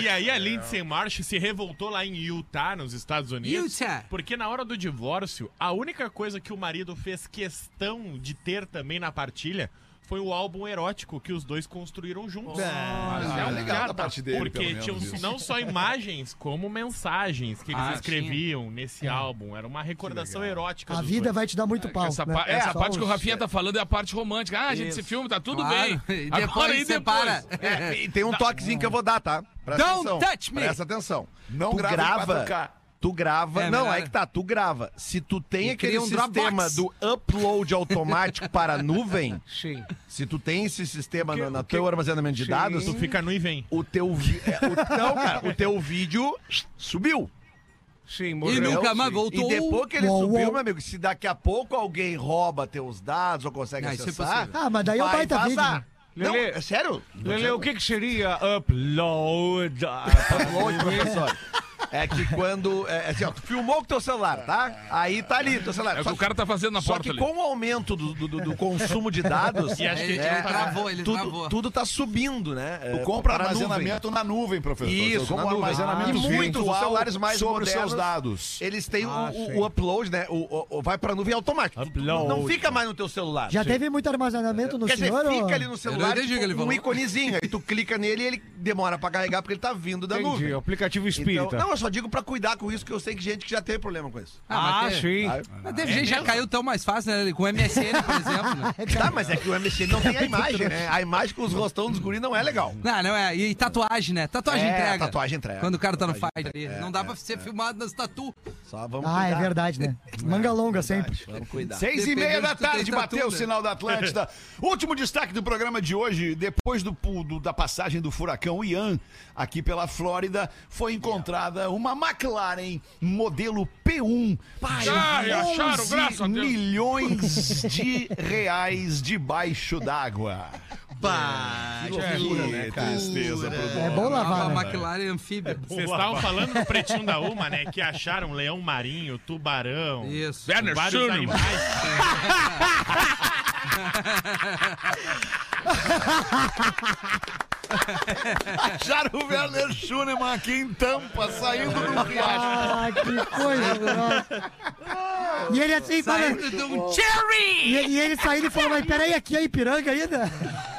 E 0.00 0.08
aí 0.08 0.30
a 0.30 0.38
Lindsay 0.38 0.82
Marsh 0.82 1.20
se 1.24 1.38
revoltou 1.38 1.88
lá 1.88 2.04
em 2.04 2.14
Utah, 2.16 2.74
nos 2.76 2.92
Estados 2.92 3.32
Unidos. 3.32 3.80
Utah. 3.80 4.04
Porque 4.10 4.36
na 4.36 4.48
hora 4.48 4.64
do 4.64 4.76
divórcio, 4.76 5.50
a 5.58 5.72
única 5.72 6.10
coisa 6.10 6.40
que 6.40 6.52
o 6.52 6.56
marido 6.56 6.96
fez 6.96 7.26
questão 7.26 8.18
de 8.18 8.34
ter 8.34 8.66
também 8.66 8.98
na 8.98 9.12
partilha 9.12 9.70
foi 10.12 10.20
o 10.20 10.30
álbum 10.30 10.68
erótico 10.68 11.18
que 11.18 11.32
os 11.32 11.42
dois 11.42 11.66
construíram 11.66 12.28
juntos. 12.28 12.60
Mas 12.62 13.38
é 13.38 13.50
legal 13.50 13.86
da 13.88 13.94
parte 13.94 14.20
dele, 14.20 14.36
Porque 14.40 14.58
pelo 14.58 14.70
menos, 14.70 14.84
tinham 14.84 15.20
não 15.22 15.38
só 15.38 15.58
imagens, 15.58 16.34
como 16.38 16.68
mensagens 16.68 17.62
que 17.62 17.72
eles 17.72 17.82
Ah, 17.82 17.94
escreviam 17.94 18.70
nesse 18.70 19.08
álbum. 19.08 19.56
Era 19.56 19.66
uma 19.66 19.82
recordação 19.82 20.44
erótica 20.44 20.92
A 20.92 20.96
dos 20.98 21.06
vida 21.06 21.24
dois. 21.24 21.34
vai 21.34 21.46
te 21.46 21.56
dar 21.56 21.66
muito 21.66 21.88
pau. 21.88 22.04
Essa, 22.04 22.26
né? 22.26 22.34
pa- 22.34 22.44
essa 22.46 22.72
Só 22.74 22.78
parte 22.78 22.98
que 22.98 23.02
o 23.02 23.06
os- 23.06 23.10
Rafinha 23.10 23.38
tá 23.38 23.48
falando 23.48 23.76
é 23.78 23.80
a 23.80 23.86
parte 23.86 24.14
romântica. 24.14 24.58
Ah, 24.60 24.68
a 24.68 24.74
gente 24.74 24.94
se 24.94 25.02
filma, 25.02 25.30
tá 25.30 25.40
tudo 25.40 25.62
Claro. 25.62 25.74
bem. 25.74 26.02
E 26.26 26.30
depois 26.30 26.42
Agora 26.44 26.74
e 26.76 26.84
separa. 26.84 27.44
depois? 27.48 27.72
É, 27.72 27.94
e 28.02 28.08
tem 28.10 28.22
um 28.22 28.32
toquezinho 28.32 28.78
que 28.78 28.84
eu 28.84 28.90
vou 28.90 29.02
dar, 29.02 29.18
tá? 29.18 29.42
Presta 29.64 29.82
Don't 29.82 30.08
atenção. 30.08 30.18
touch 30.18 30.54
me. 30.54 30.60
Presta 30.60 30.82
atenção. 30.82 31.26
Não 31.48 31.70
tu 31.70 31.76
grava 31.78 31.96
grava. 31.96 32.70
4K. 33.02 33.12
Tu 33.12 33.12
grava. 33.12 33.62
É, 33.64 33.70
não, 33.70 33.80
melhor. 33.84 33.98
é 33.98 34.02
que 34.02 34.10
tá, 34.10 34.24
tu 34.24 34.42
grava. 34.42 34.92
Se 34.96 35.20
tu 35.20 35.40
tem 35.40 35.68
E 35.68 35.70
aquele 35.70 35.98
um 35.98 36.02
sistema 36.06 36.68
Dropbox. 36.70 36.74
do 36.76 36.94
upload 37.12 37.74
automático 37.74 38.48
para 38.48 38.74
a 38.74 38.82
nuvem, 38.82 39.40
Sim. 39.46 39.82
se 40.06 40.24
tu 40.24 40.38
tem 40.38 40.64
esse 40.64 40.86
sistema 40.86 41.34
no, 41.36 41.50
no 41.50 41.62
teu 41.64 41.86
armazenamento 41.86 42.36
de 42.36 42.46
dados, 42.46 42.84
Tu 42.84 42.94
fica 42.94 43.20
no 43.20 43.32
e 43.32 43.38
vem. 43.38 43.66
o 43.70 43.82
teu 43.82 44.14
vi- 44.14 44.40
é, 44.46 44.58
o, 44.66 44.96
não, 44.96 45.14
cara, 45.14 45.48
o 45.48 45.52
teu 45.54 45.78
vídeo 45.80 46.36
subiu. 46.76 47.28
Sim, 48.06 48.24
E 48.26 48.34
morreu. 48.34 48.72
nunca 48.72 48.94
mais 48.94 49.10
E 49.10 49.14
voltou. 49.14 49.48
depois 49.48 49.86
que 49.86 49.96
ele 49.96 50.06
Uou, 50.06 50.20
subiu, 50.22 50.40
uou. 50.42 50.52
meu 50.52 50.60
amigo, 50.60 50.80
se 50.80 50.98
daqui 50.98 51.26
a 51.26 51.34
pouco 51.34 51.74
alguém 51.74 52.14
rouba 52.14 52.66
teus 52.66 53.00
dados 53.00 53.46
ou 53.46 53.52
consegue 53.52 53.86
isso 53.88 54.02
é 54.02 54.04
acessar, 54.04 54.46
possível. 54.46 54.60
Ah, 54.60 54.68
mas 54.70 54.84
daí 54.84 54.98
é 54.98 55.02
vai 55.02 55.12
baita 55.16 55.38
vídeo. 55.38 55.56
vazar. 55.56 55.74
né? 55.80 55.84
Não, 56.14 56.32
Lelê. 56.32 56.50
é 56.50 56.60
sério? 56.60 57.02
Lele, 57.14 57.50
o 57.52 57.58
que, 57.58 57.72
que 57.72 57.82
seria 57.82 58.36
upload? 58.58 59.82
Upload, 59.86 60.78
professor. 60.78 61.36
É 61.92 62.06
que 62.08 62.24
quando. 62.34 62.88
É, 62.88 63.10
assim, 63.10 63.24
ó, 63.24 63.30
tu 63.30 63.42
filmou 63.42 63.76
com 63.76 63.84
teu 63.84 64.00
celular, 64.00 64.38
tá? 64.46 64.74
Aí 64.90 65.22
tá 65.22 65.36
ali, 65.38 65.58
teu 65.60 65.72
celular. 65.72 65.98
É 65.98 66.00
o 66.00 66.04
Só 66.04 66.10
que 66.10 66.16
o 66.16 66.18
cara 66.18 66.34
tá 66.34 66.46
fazendo 66.46 66.72
na 66.72 66.80
Só 66.80 66.92
porta 66.94 67.02
que 67.04 67.10
ali. 67.10 67.18
com 67.18 67.36
o 67.36 67.40
aumento 67.42 67.94
do, 67.94 68.14
do, 68.14 68.28
do- 68.28 68.40
do 68.40 68.56
consumo 68.56 69.10
de 69.10 69.22
dados, 69.22 69.78
E 69.80 69.86
acho 69.86 70.02
que 70.04 70.12
Ele, 70.12 70.18
é, 70.20 70.32
ele 70.32 70.42
travou, 70.42 70.90
ele 70.90 71.02
tudo, 71.02 71.16
travou. 71.18 71.48
tudo 71.48 71.70
tá 71.70 71.84
subindo, 71.84 72.54
né? 72.54 72.78
Tu 72.78 72.96
É, 72.96 72.98
compra 73.04 73.34
para 73.34 73.44
a 73.44 73.52
nuvem. 73.52 73.64
armazenamento 73.66 74.10
na 74.10 74.24
nuvem, 74.24 74.60
professor. 74.60 74.90
Isso, 74.92 75.26
como 75.26 75.44
na 75.44 75.50
nuvem. 75.50 75.64
armazenamento 75.64 76.10
E 76.10 76.12
muitos 76.20 76.36
virtual 76.38 76.64
dos 76.66 76.78
celulares 76.78 77.16
mais 77.16 77.38
sobre 77.38 77.64
os 77.64 77.68
modernos, 77.68 77.90
seus 77.92 77.94
dados. 78.02 78.60
Eles 78.62 78.88
têm 78.88 79.04
o- 79.06 79.10
Ah, 79.10 79.30
o, 79.32 79.60
o 79.60 79.66
upload, 79.66 80.10
né? 80.10 80.26
O, 80.28 80.36
o- 80.36 80.66
o- 80.78 80.82
vai 80.82 80.96
pra 80.96 81.14
nuvem 81.14 81.34
automático. 81.34 81.84
Tu- 81.84 81.90
tu 81.90 82.00
Não 82.00 82.22
Upload. 82.24 82.46
fica 82.52 82.70
mais 82.70 82.88
no 82.88 82.94
teu 82.94 83.08
celular. 83.08 83.50
Já 83.50 83.64
teve 83.64 83.90
muito 83.90 84.08
armazenamento 84.08 84.78
no 84.78 84.86
Quer 84.86 84.94
dizer, 84.94 85.06
senhor? 85.06 85.30
fica 85.30 85.54
ali 85.54 85.66
no 85.66 85.76
celular 85.76 86.16
entendi 86.16 86.34
o 86.34 86.38
que 86.38 86.44
ele 86.44 86.52
tipo, 86.54 86.62
um 86.62 86.66
falou. 86.66 86.72
iconezinho. 86.72 87.34
Aí 87.42 87.48
tu 87.48 87.60
clica 87.60 87.98
nele 87.98 88.22
e 88.22 88.26
ele 88.26 88.42
demora 88.56 88.96
pra 88.98 89.10
carregar 89.10 89.42
porque 89.42 89.54
ele 89.54 89.60
tá 89.60 89.72
vindo 89.72 90.06
da 90.06 90.16
Entendi, 90.20 90.30
nuvem. 90.30 90.52
aplicativo 90.54 91.06
Então, 91.08 91.20
espírita. 91.20 91.56
não, 91.58 91.70
eu 91.70 91.76
só 91.82 91.88
digo 91.88 92.08
pra 92.08 92.22
cuidar 92.22 92.56
com 92.56 92.70
isso, 92.72 92.84
que 92.86 92.92
eu 92.92 92.98
sei 93.00 93.14
que 93.14 93.22
gente 93.22 93.44
que 93.44 93.50
já 93.50 93.60
teve 93.60 93.78
problema 93.78 94.10
com 94.10 94.18
isso. 94.20 94.40
Ah, 94.48 94.80
Ah, 94.80 94.82
mas 94.84 95.00
sim. 95.00 95.26
Mas 95.62 95.74
teve 95.74 95.92
gente 95.92 96.04
que 96.04 96.10
já 96.10 96.22
caiu 96.22 96.46
tão 96.46 96.62
mais 96.62 96.84
fácil, 96.84 97.12
né? 97.12 97.32
Com 97.32 97.42
o 97.42 97.46
MSN, 97.52 98.02
por 98.02 98.14
exemplo, 98.16 98.54
né? 98.56 98.74
Tá, 98.96 99.10
mas 99.10 99.28
é 99.28 99.36
que 99.36 99.48
o 99.48 99.58
MSN 99.60 99.86
não 99.88 100.00
tem 100.00 100.16
a 100.16 100.22
imagem, 100.22 100.68
né? 100.68 100.88
A 100.88 101.02
imagem 101.02 101.34
com 101.34 101.42
os 101.42 101.52
rostão 101.52 101.90
dos 101.90 101.98
guri 101.98 102.18
não 102.20 102.34
é 102.34 102.42
legal. 102.42 102.74
Não, 102.82 103.02
não 103.02 103.14
é. 103.16 103.34
E 103.36 103.54
tatuagem, 103.54 104.14
né? 104.14 104.26
Tatuagem 104.26 104.66
É, 104.68 104.72
entrega. 104.72 105.04
tatuagem 105.06 105.36
entrega. 105.38 105.60
Quando 105.60 105.74
o 105.74 105.78
cara 105.78 105.96
tá 105.96 106.06
no 106.06 106.14
Tatuagem 106.14 106.30
fight 106.44 106.50
ali. 106.56 106.64
entrega. 106.66 106.80
Não 106.80 106.90
dá 106.92 107.04
pra 107.04 107.16
ser 107.16 107.38
filmado 107.38 107.78
nas 107.78 107.92
tatu. 107.92 108.34
Só 108.64 108.86
vamos 108.88 109.06
Ah, 109.06 109.24
é 109.24 109.26
cuidar. 109.30 109.40
verdade, 109.40 109.80
né? 109.80 109.96
Manga 110.24 110.52
longa 110.52 110.82
sempre. 110.82 111.18
Vamos 111.26 111.48
cuidar. 111.48 111.76
Seis 111.76 112.02
e 112.06 112.14
Dependendo 112.14 112.20
meia 112.28 112.40
da 112.40 112.48
se 112.50 112.54
tu 112.54 112.58
tem 112.60 112.70
tarde, 112.70 112.90
bateu 112.90 113.28
o 113.28 113.30
né? 113.30 113.36
sinal 113.36 113.60
da 113.62 113.72
Atlântida. 113.72 114.28
Último 114.62 114.94
destaque 114.94 115.32
do 115.34 115.42
programa 115.42 115.82
de 115.82 115.94
hoje, 115.94 116.34
depois 116.34 116.82
do, 116.82 116.92
do- 117.24 117.40
da 117.40 117.52
passagem 117.52 118.00
do 118.00 118.10
furacão 118.10 118.62
Ian 118.64 118.98
aqui 119.34 119.62
pela 119.62 119.86
Flórida, 119.86 120.48
foi 120.68 120.92
encontrada 120.94 121.68
uma 121.74 121.92
McLaren 121.92 122.80
modelo 123.00 123.68
P1 123.84 124.38
de 124.82 124.88
Ai, 124.90 125.30
acharam, 125.32 125.72
11 125.82 125.94
graças 125.94 126.20
a 126.20 126.26
Deus. 126.28 126.46
milhões 126.46 127.62
de 127.68 128.08
reais 128.18 129.00
debaixo 129.02 129.80
d'água. 129.80 130.46
Bah, 131.00 131.82
Que 131.88 132.70
tristeza, 132.70 133.50
produtor. 133.50 133.82
É 133.82 133.90
bom 133.90 134.08
lavar, 134.08 134.48
né? 134.50 134.54
McLaren 134.62 135.12
anfíbia. 135.12 135.58
Vocês 135.66 135.90
estavam 135.90 136.20
falando 136.20 136.54
no 136.54 136.64
pretinho 136.64 137.04
da 137.04 137.18
Uma, 137.18 137.50
né? 137.50 137.64
Que 137.72 137.80
acharam 137.80 138.32
leão 138.32 138.60
marinho, 138.60 139.18
tubarão. 139.18 140.06
Isso. 140.06 140.48
Werner 140.48 140.74
vários 140.76 141.02
Schunemann. 141.02 141.18
animais. 141.18 141.60
Acharam 148.80 149.20
o 149.20 149.26
Werner 149.26 149.72
Schunemann 149.72 150.34
aqui 150.34 150.52
em 150.52 150.74
Tampa, 150.74 151.30
saindo 151.32 151.72
do 151.72 152.02
riacho. 152.02 152.28
Ah, 152.28 152.88
que 152.92 153.36
coisa. 153.36 154.26
E 155.52 155.60
ele 155.60 155.74
assim 155.74 156.02
fala. 156.02 156.18
Saindo 156.20 156.50
de 156.50 156.62
um 156.62 156.92
cherry! 156.92 157.64
E, 157.64 157.86
e 157.88 158.00
ele 158.00 158.16
saindo 158.16 158.46
e 158.46 158.50
falou, 158.50 158.70
mas 158.70 158.84
peraí, 158.84 159.14
aqui 159.14 159.36
é 159.36 159.42
Ipiranga 159.42 159.90
ainda? 159.90 160.30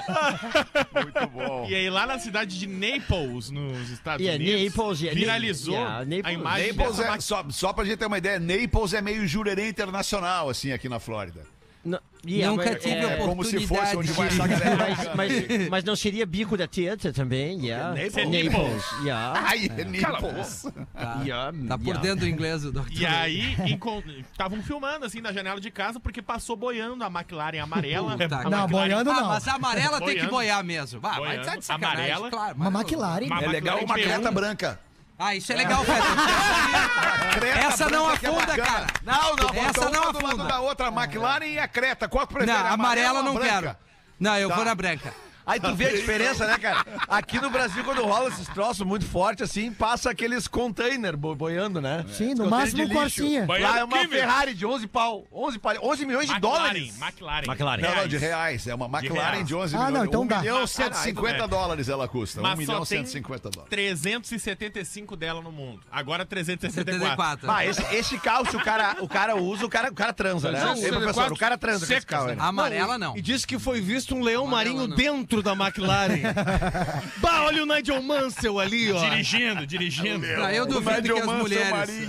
Muito 0.93 1.27
bom. 1.29 1.65
E 1.69 1.75
aí 1.75 1.89
lá 1.89 2.05
na 2.05 2.19
cidade 2.19 2.59
de 2.59 2.67
Naples, 2.67 3.49
nos 3.49 3.89
Estados 3.89 4.25
Yeah, 4.25 4.41
Unidos, 4.41 4.75
Naples, 4.75 4.99
yeah, 5.01 5.19
viralizou 5.19 5.75
yeah, 5.75 5.99
Naples. 5.99 6.25
a 6.25 6.31
imagem 6.33 6.73
Naples 6.73 6.99
é, 6.99 7.19
só, 7.19 7.45
só 7.49 7.73
pra 7.73 7.85
gente 7.85 7.97
ter 7.97 8.05
uma 8.05 8.17
ideia, 8.17 8.39
Naples 8.39 8.93
é 8.93 9.01
meio 9.01 9.25
jurerê 9.27 9.69
internacional, 9.69 10.49
assim, 10.49 10.71
aqui 10.71 10.89
na 10.89 10.99
Flórida. 10.99 11.41
Não, 11.85 11.99
yeah, 12.25 12.49
Nunca 12.55 12.71
mas, 12.71 12.81
tive 12.81 12.95
é, 12.95 13.03
É 13.03 13.17
como 13.17 13.43
se 13.43 13.67
fosse 13.67 13.97
onde 13.97 14.11
vai 14.13 14.27
essa 14.27 14.43
oportunidade. 14.43 14.75
galera. 14.77 15.15
mas, 15.17 15.47
mas, 15.49 15.67
mas 15.69 15.83
não 15.83 15.97
seria 15.97 16.25
bico 16.25 16.55
da 16.55 16.65
teta 16.65 17.11
também? 17.11 17.59
Yeah. 17.65 17.89
Naples? 17.89 18.15
É 18.17 18.23
Naples. 18.25 18.91
Yeah. 19.03 19.41
Ai, 19.45 19.69
é 19.77 19.83
Naples. 19.83 20.65
Yeah, 21.25 21.51
Tá 21.67 21.77
por 21.77 21.97
dentro 21.97 22.21
do 22.21 22.27
inglês, 22.29 22.63
o 22.63 22.71
Dr. 22.71 22.87
E 22.89 23.05
aí, 23.05 23.55
estavam 24.31 24.63
filmando 24.63 25.05
assim 25.05 25.19
na 25.19 25.33
janela 25.33 25.59
de 25.59 25.69
casa 25.69 25.99
porque 25.99 26.21
passou 26.21 26.55
boiando 26.55 27.03
a 27.03 27.07
McLaren 27.07 27.59
amarela. 27.59 28.11
Puta 28.11 28.23
a 28.23 28.43
que- 28.43 28.49
Não, 28.49 28.63
McLaren- 28.63 28.69
boiando 28.69 29.11
Ah, 29.11 29.13
não. 29.21 29.27
mas 29.27 29.47
a 29.47 29.53
amarela 29.55 29.97
tem 29.99 30.07
que 30.07 30.13
Boiando. 30.13 30.31
boiar 30.31 30.63
mesmo. 30.63 30.99
Ah, 31.03 31.09
vai 31.09 31.19
Boiando. 31.19 31.45
tá 31.45 31.55
de 31.57 31.65
sacanagem, 31.65 31.99
Amarela. 32.05 32.29
claro. 32.29 32.55
Uma 32.55 32.71
mas- 32.71 32.81
McLaren. 32.83 33.25
Uma 33.25 33.43
É 33.43 33.47
legal 33.47 33.79
uma 33.83 33.95
P1. 33.95 34.31
branca. 34.31 34.79
Ah, 35.25 35.35
isso 35.35 35.53
é 35.53 35.55
legal, 35.55 35.85
Feta. 35.85 37.39
Creta 37.39 37.59
Essa 37.59 37.89
não 37.89 38.09
é 38.09 38.13
afunda, 38.13 38.57
cara. 38.57 38.87
Não, 39.03 39.35
não, 39.37 39.49
Essa 39.53 39.89
não 39.89 40.03
uma 40.03 40.11
do 40.11 40.17
lado 40.21 40.27
afunda. 40.27 40.43
da 40.49 40.59
outra, 40.59 40.87
a 40.87 40.91
McLaren 40.91 41.45
e 41.45 41.57
a 41.59 41.65
Creta. 41.67 42.09
Qual 42.09 42.27
que 42.27 42.33
prefere? 42.33 42.57
Não, 42.57 42.67
amarela 42.73 43.23
não 43.23 43.37
quero. 43.37 43.73
Não, 44.19 44.37
eu 44.37 44.49
Tá. 44.49 44.55
vou 44.55 44.65
na 44.65 44.75
branca. 44.75 45.13
Aí 45.45 45.59
tu 45.59 45.73
vê 45.75 45.87
a 45.87 45.91
diferença, 45.93 46.45
né, 46.47 46.57
cara? 46.57 46.85
Aqui 47.07 47.39
no 47.39 47.49
Brasil, 47.49 47.83
quando 47.83 48.01
rola 48.03 48.29
esses 48.29 48.47
troços 48.47 48.85
muito 48.85 49.05
fortes, 49.05 49.49
assim, 49.49 49.71
passa 49.73 50.09
aqueles 50.09 50.47
container 50.47 51.15
bo- 51.17 51.35
boiando, 51.35 51.81
né? 51.81 52.05
Sim, 52.13 52.33
no 52.33 52.49
máximo 52.49 52.83
um 52.83 52.85
lixo. 52.85 52.99
Corsinha. 52.99 53.45
Lá 53.47 53.79
é 53.79 53.83
uma. 53.83 54.07
Ferrari 54.07 54.53
de 54.53 54.65
11 54.65 54.87
pau. 54.87 55.25
11, 55.31 55.59
pau, 55.59 55.73
11 55.81 56.05
milhões 56.05 56.27
de 56.27 56.33
McLaren, 56.33 56.57
dólares. 56.57 57.01
McLaren. 57.01 57.45
McLaren. 57.47 57.81
Não, 57.81 57.95
não, 57.95 58.07
de 58.07 58.17
reais. 58.17 58.67
É 58.67 58.75
uma 58.75 58.85
McLaren 58.85 59.31
reais. 59.31 59.47
de 59.47 59.55
11 59.55 59.75
Ah, 59.75 59.79
milhões. 59.79 59.93
não, 59.93 60.05
então 60.05 60.21
1 60.21 60.27
dá. 60.27 60.39
milhão 60.39 60.59
Mas- 60.61 60.69
150 60.71 61.43
é. 61.43 61.47
dólares 61.47 61.89
ela 61.89 62.07
custa. 62.07 62.39
1 62.39 62.43
Mas 62.43 62.57
milhão 62.59 62.79
só 62.79 62.85
tem 62.85 62.97
150 63.05 63.49
dólares. 63.49 63.69
375 63.69 65.15
dela 65.15 65.41
no 65.41 65.51
mundo. 65.51 65.81
Agora 65.91 66.25
374. 66.25 67.43
74. 67.47 67.51
Ah, 67.51 67.65
esse, 67.65 67.95
esse 67.95 68.17
carro, 68.19 68.49
se 68.49 68.55
o 68.55 68.63
cara, 68.63 68.97
o 69.01 69.07
cara 69.07 69.35
usa, 69.35 69.65
o 69.65 69.69
cara, 69.69 69.89
o 69.91 69.95
cara 69.95 70.13
transa, 70.13 70.51
né? 70.51 70.63
Não, 70.63 70.75
Ei, 70.75 70.89
professor, 70.89 71.31
o 71.31 71.37
cara 71.37 71.57
transa 71.57 71.85
com 71.85 71.93
esse 71.93 72.05
carro, 72.05 72.27
né? 72.27 72.35
né? 72.35 72.41
A 72.41 72.47
amarela 72.47 72.97
não. 72.97 73.15
E 73.17 73.21
disse 73.21 73.45
que 73.45 73.57
foi 73.59 73.81
visto 73.81 74.15
um 74.15 74.21
leão 74.21 74.45
Amarela, 74.47 74.75
marinho 74.75 74.87
não. 74.89 74.95
dentro 74.95 75.32
neutro 75.33 75.41
da 75.41 75.53
McLaren. 75.53 76.21
bah, 77.17 77.43
olha 77.45 77.63
o 77.63 77.65
Nigel 77.65 78.01
Mansell 78.01 78.59
ali, 78.59 78.91
ó. 78.91 78.99
Dirigindo, 79.09 79.65
dirigindo. 79.65 80.25
Ah, 80.43 80.53
eu 80.53 80.65
duvido 80.65 81.13
que 81.13 81.19
as 81.19 81.25
mulheres. 81.25 82.01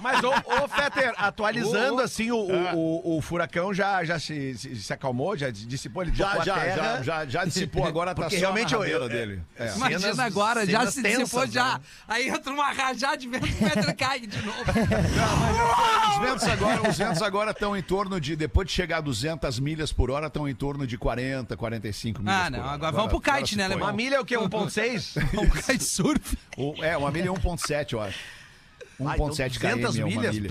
Mas, 0.00 0.22
ô, 0.24 0.30
ô 0.30 0.68
Fetter, 0.68 1.12
atualizando 1.16 1.94
Ô, 1.94 1.96
ô. 1.98 2.00
assim, 2.00 2.30
o, 2.30 2.36
o, 2.36 2.74
o- 2.74 3.18
o 3.18 3.20
furacão 3.22 3.72
já, 3.72 4.02
já 4.04 4.18
se, 4.18 4.56
se, 4.56 4.74
se 4.76 4.92
acalmou, 4.92 5.36
já 5.36 5.50
dissipou, 5.50 6.02
ele 6.02 6.12
Já, 6.14 6.32
a 6.32 6.44
já, 6.44 6.54
terra. 6.54 6.76
já, 6.76 7.02
já, 7.02 7.26
já 7.26 7.44
dissipou, 7.44 7.86
agora 7.86 8.12
tá 8.14 8.22
Porque 8.22 8.34
só 8.36 8.40
realmente 8.40 8.72
na 8.72 8.78
eu- 8.78 8.84
eu- 9.02 9.08
dele. 9.08 9.42
É. 9.56 9.72
Imagina 9.76 10.00
Cenas- 10.00 10.18
agora, 10.18 10.66
já 10.66 10.86
se 10.90 11.02
dissipou, 11.02 11.40
tensas, 11.42 11.52
já. 11.52 11.74
né? 11.74 11.80
Aí 12.08 12.28
entra 12.28 12.52
uma 12.52 12.72
rajada 12.72 13.16
de 13.16 13.28
vento, 13.28 13.46
o 13.46 13.56
Petra 13.70 13.92
cai 13.94 14.20
de 14.20 14.42
novo. 14.44 14.58
Os 14.62 16.18
ventos 16.28 16.44
agora, 16.48 16.90
os 16.90 16.98
ventos 16.98 17.22
agora 17.22 17.50
estão 17.52 17.76
em 17.76 17.82
torno 17.82 18.20
de, 18.20 18.34
depois 18.34 18.66
de 18.66 18.72
chegar 18.74 18.98
a 18.98 19.00
200 19.00 19.58
milhas 19.60 19.92
por 19.92 20.10
hora, 20.10 20.26
estão 20.26 20.48
em 20.48 20.54
torno 20.54 20.86
de 20.86 20.98
40, 20.98 21.56
45 21.56 22.20
milhas 22.20 22.21
Ah, 22.26 22.50
não, 22.50 22.58
hora. 22.60 22.70
agora 22.70 22.92
vamos 22.92 23.10
pro 23.10 23.20
kite, 23.20 23.56
né, 23.56 23.64
alemão? 23.64 23.86
Uma 23.88 23.92
milha 23.92 24.16
é 24.16 24.20
o 24.20 24.24
quê? 24.24 24.36
1.6? 24.36 25.16
Um 25.38 25.48
kite 25.62 25.84
surf. 25.84 26.36
O- 26.56 26.74
É, 26.82 26.96
uma 26.96 27.10
milha 27.10 27.28
é 27.28 27.32
1.7, 27.32 27.92
eu 27.92 28.00
acho. 28.00 28.18
1.7 29.02 29.58
km 29.58 29.80
200 29.80 29.96
é 29.98 30.04
uma 30.04 30.08
milhas? 30.16 30.34
milha. 30.34 30.50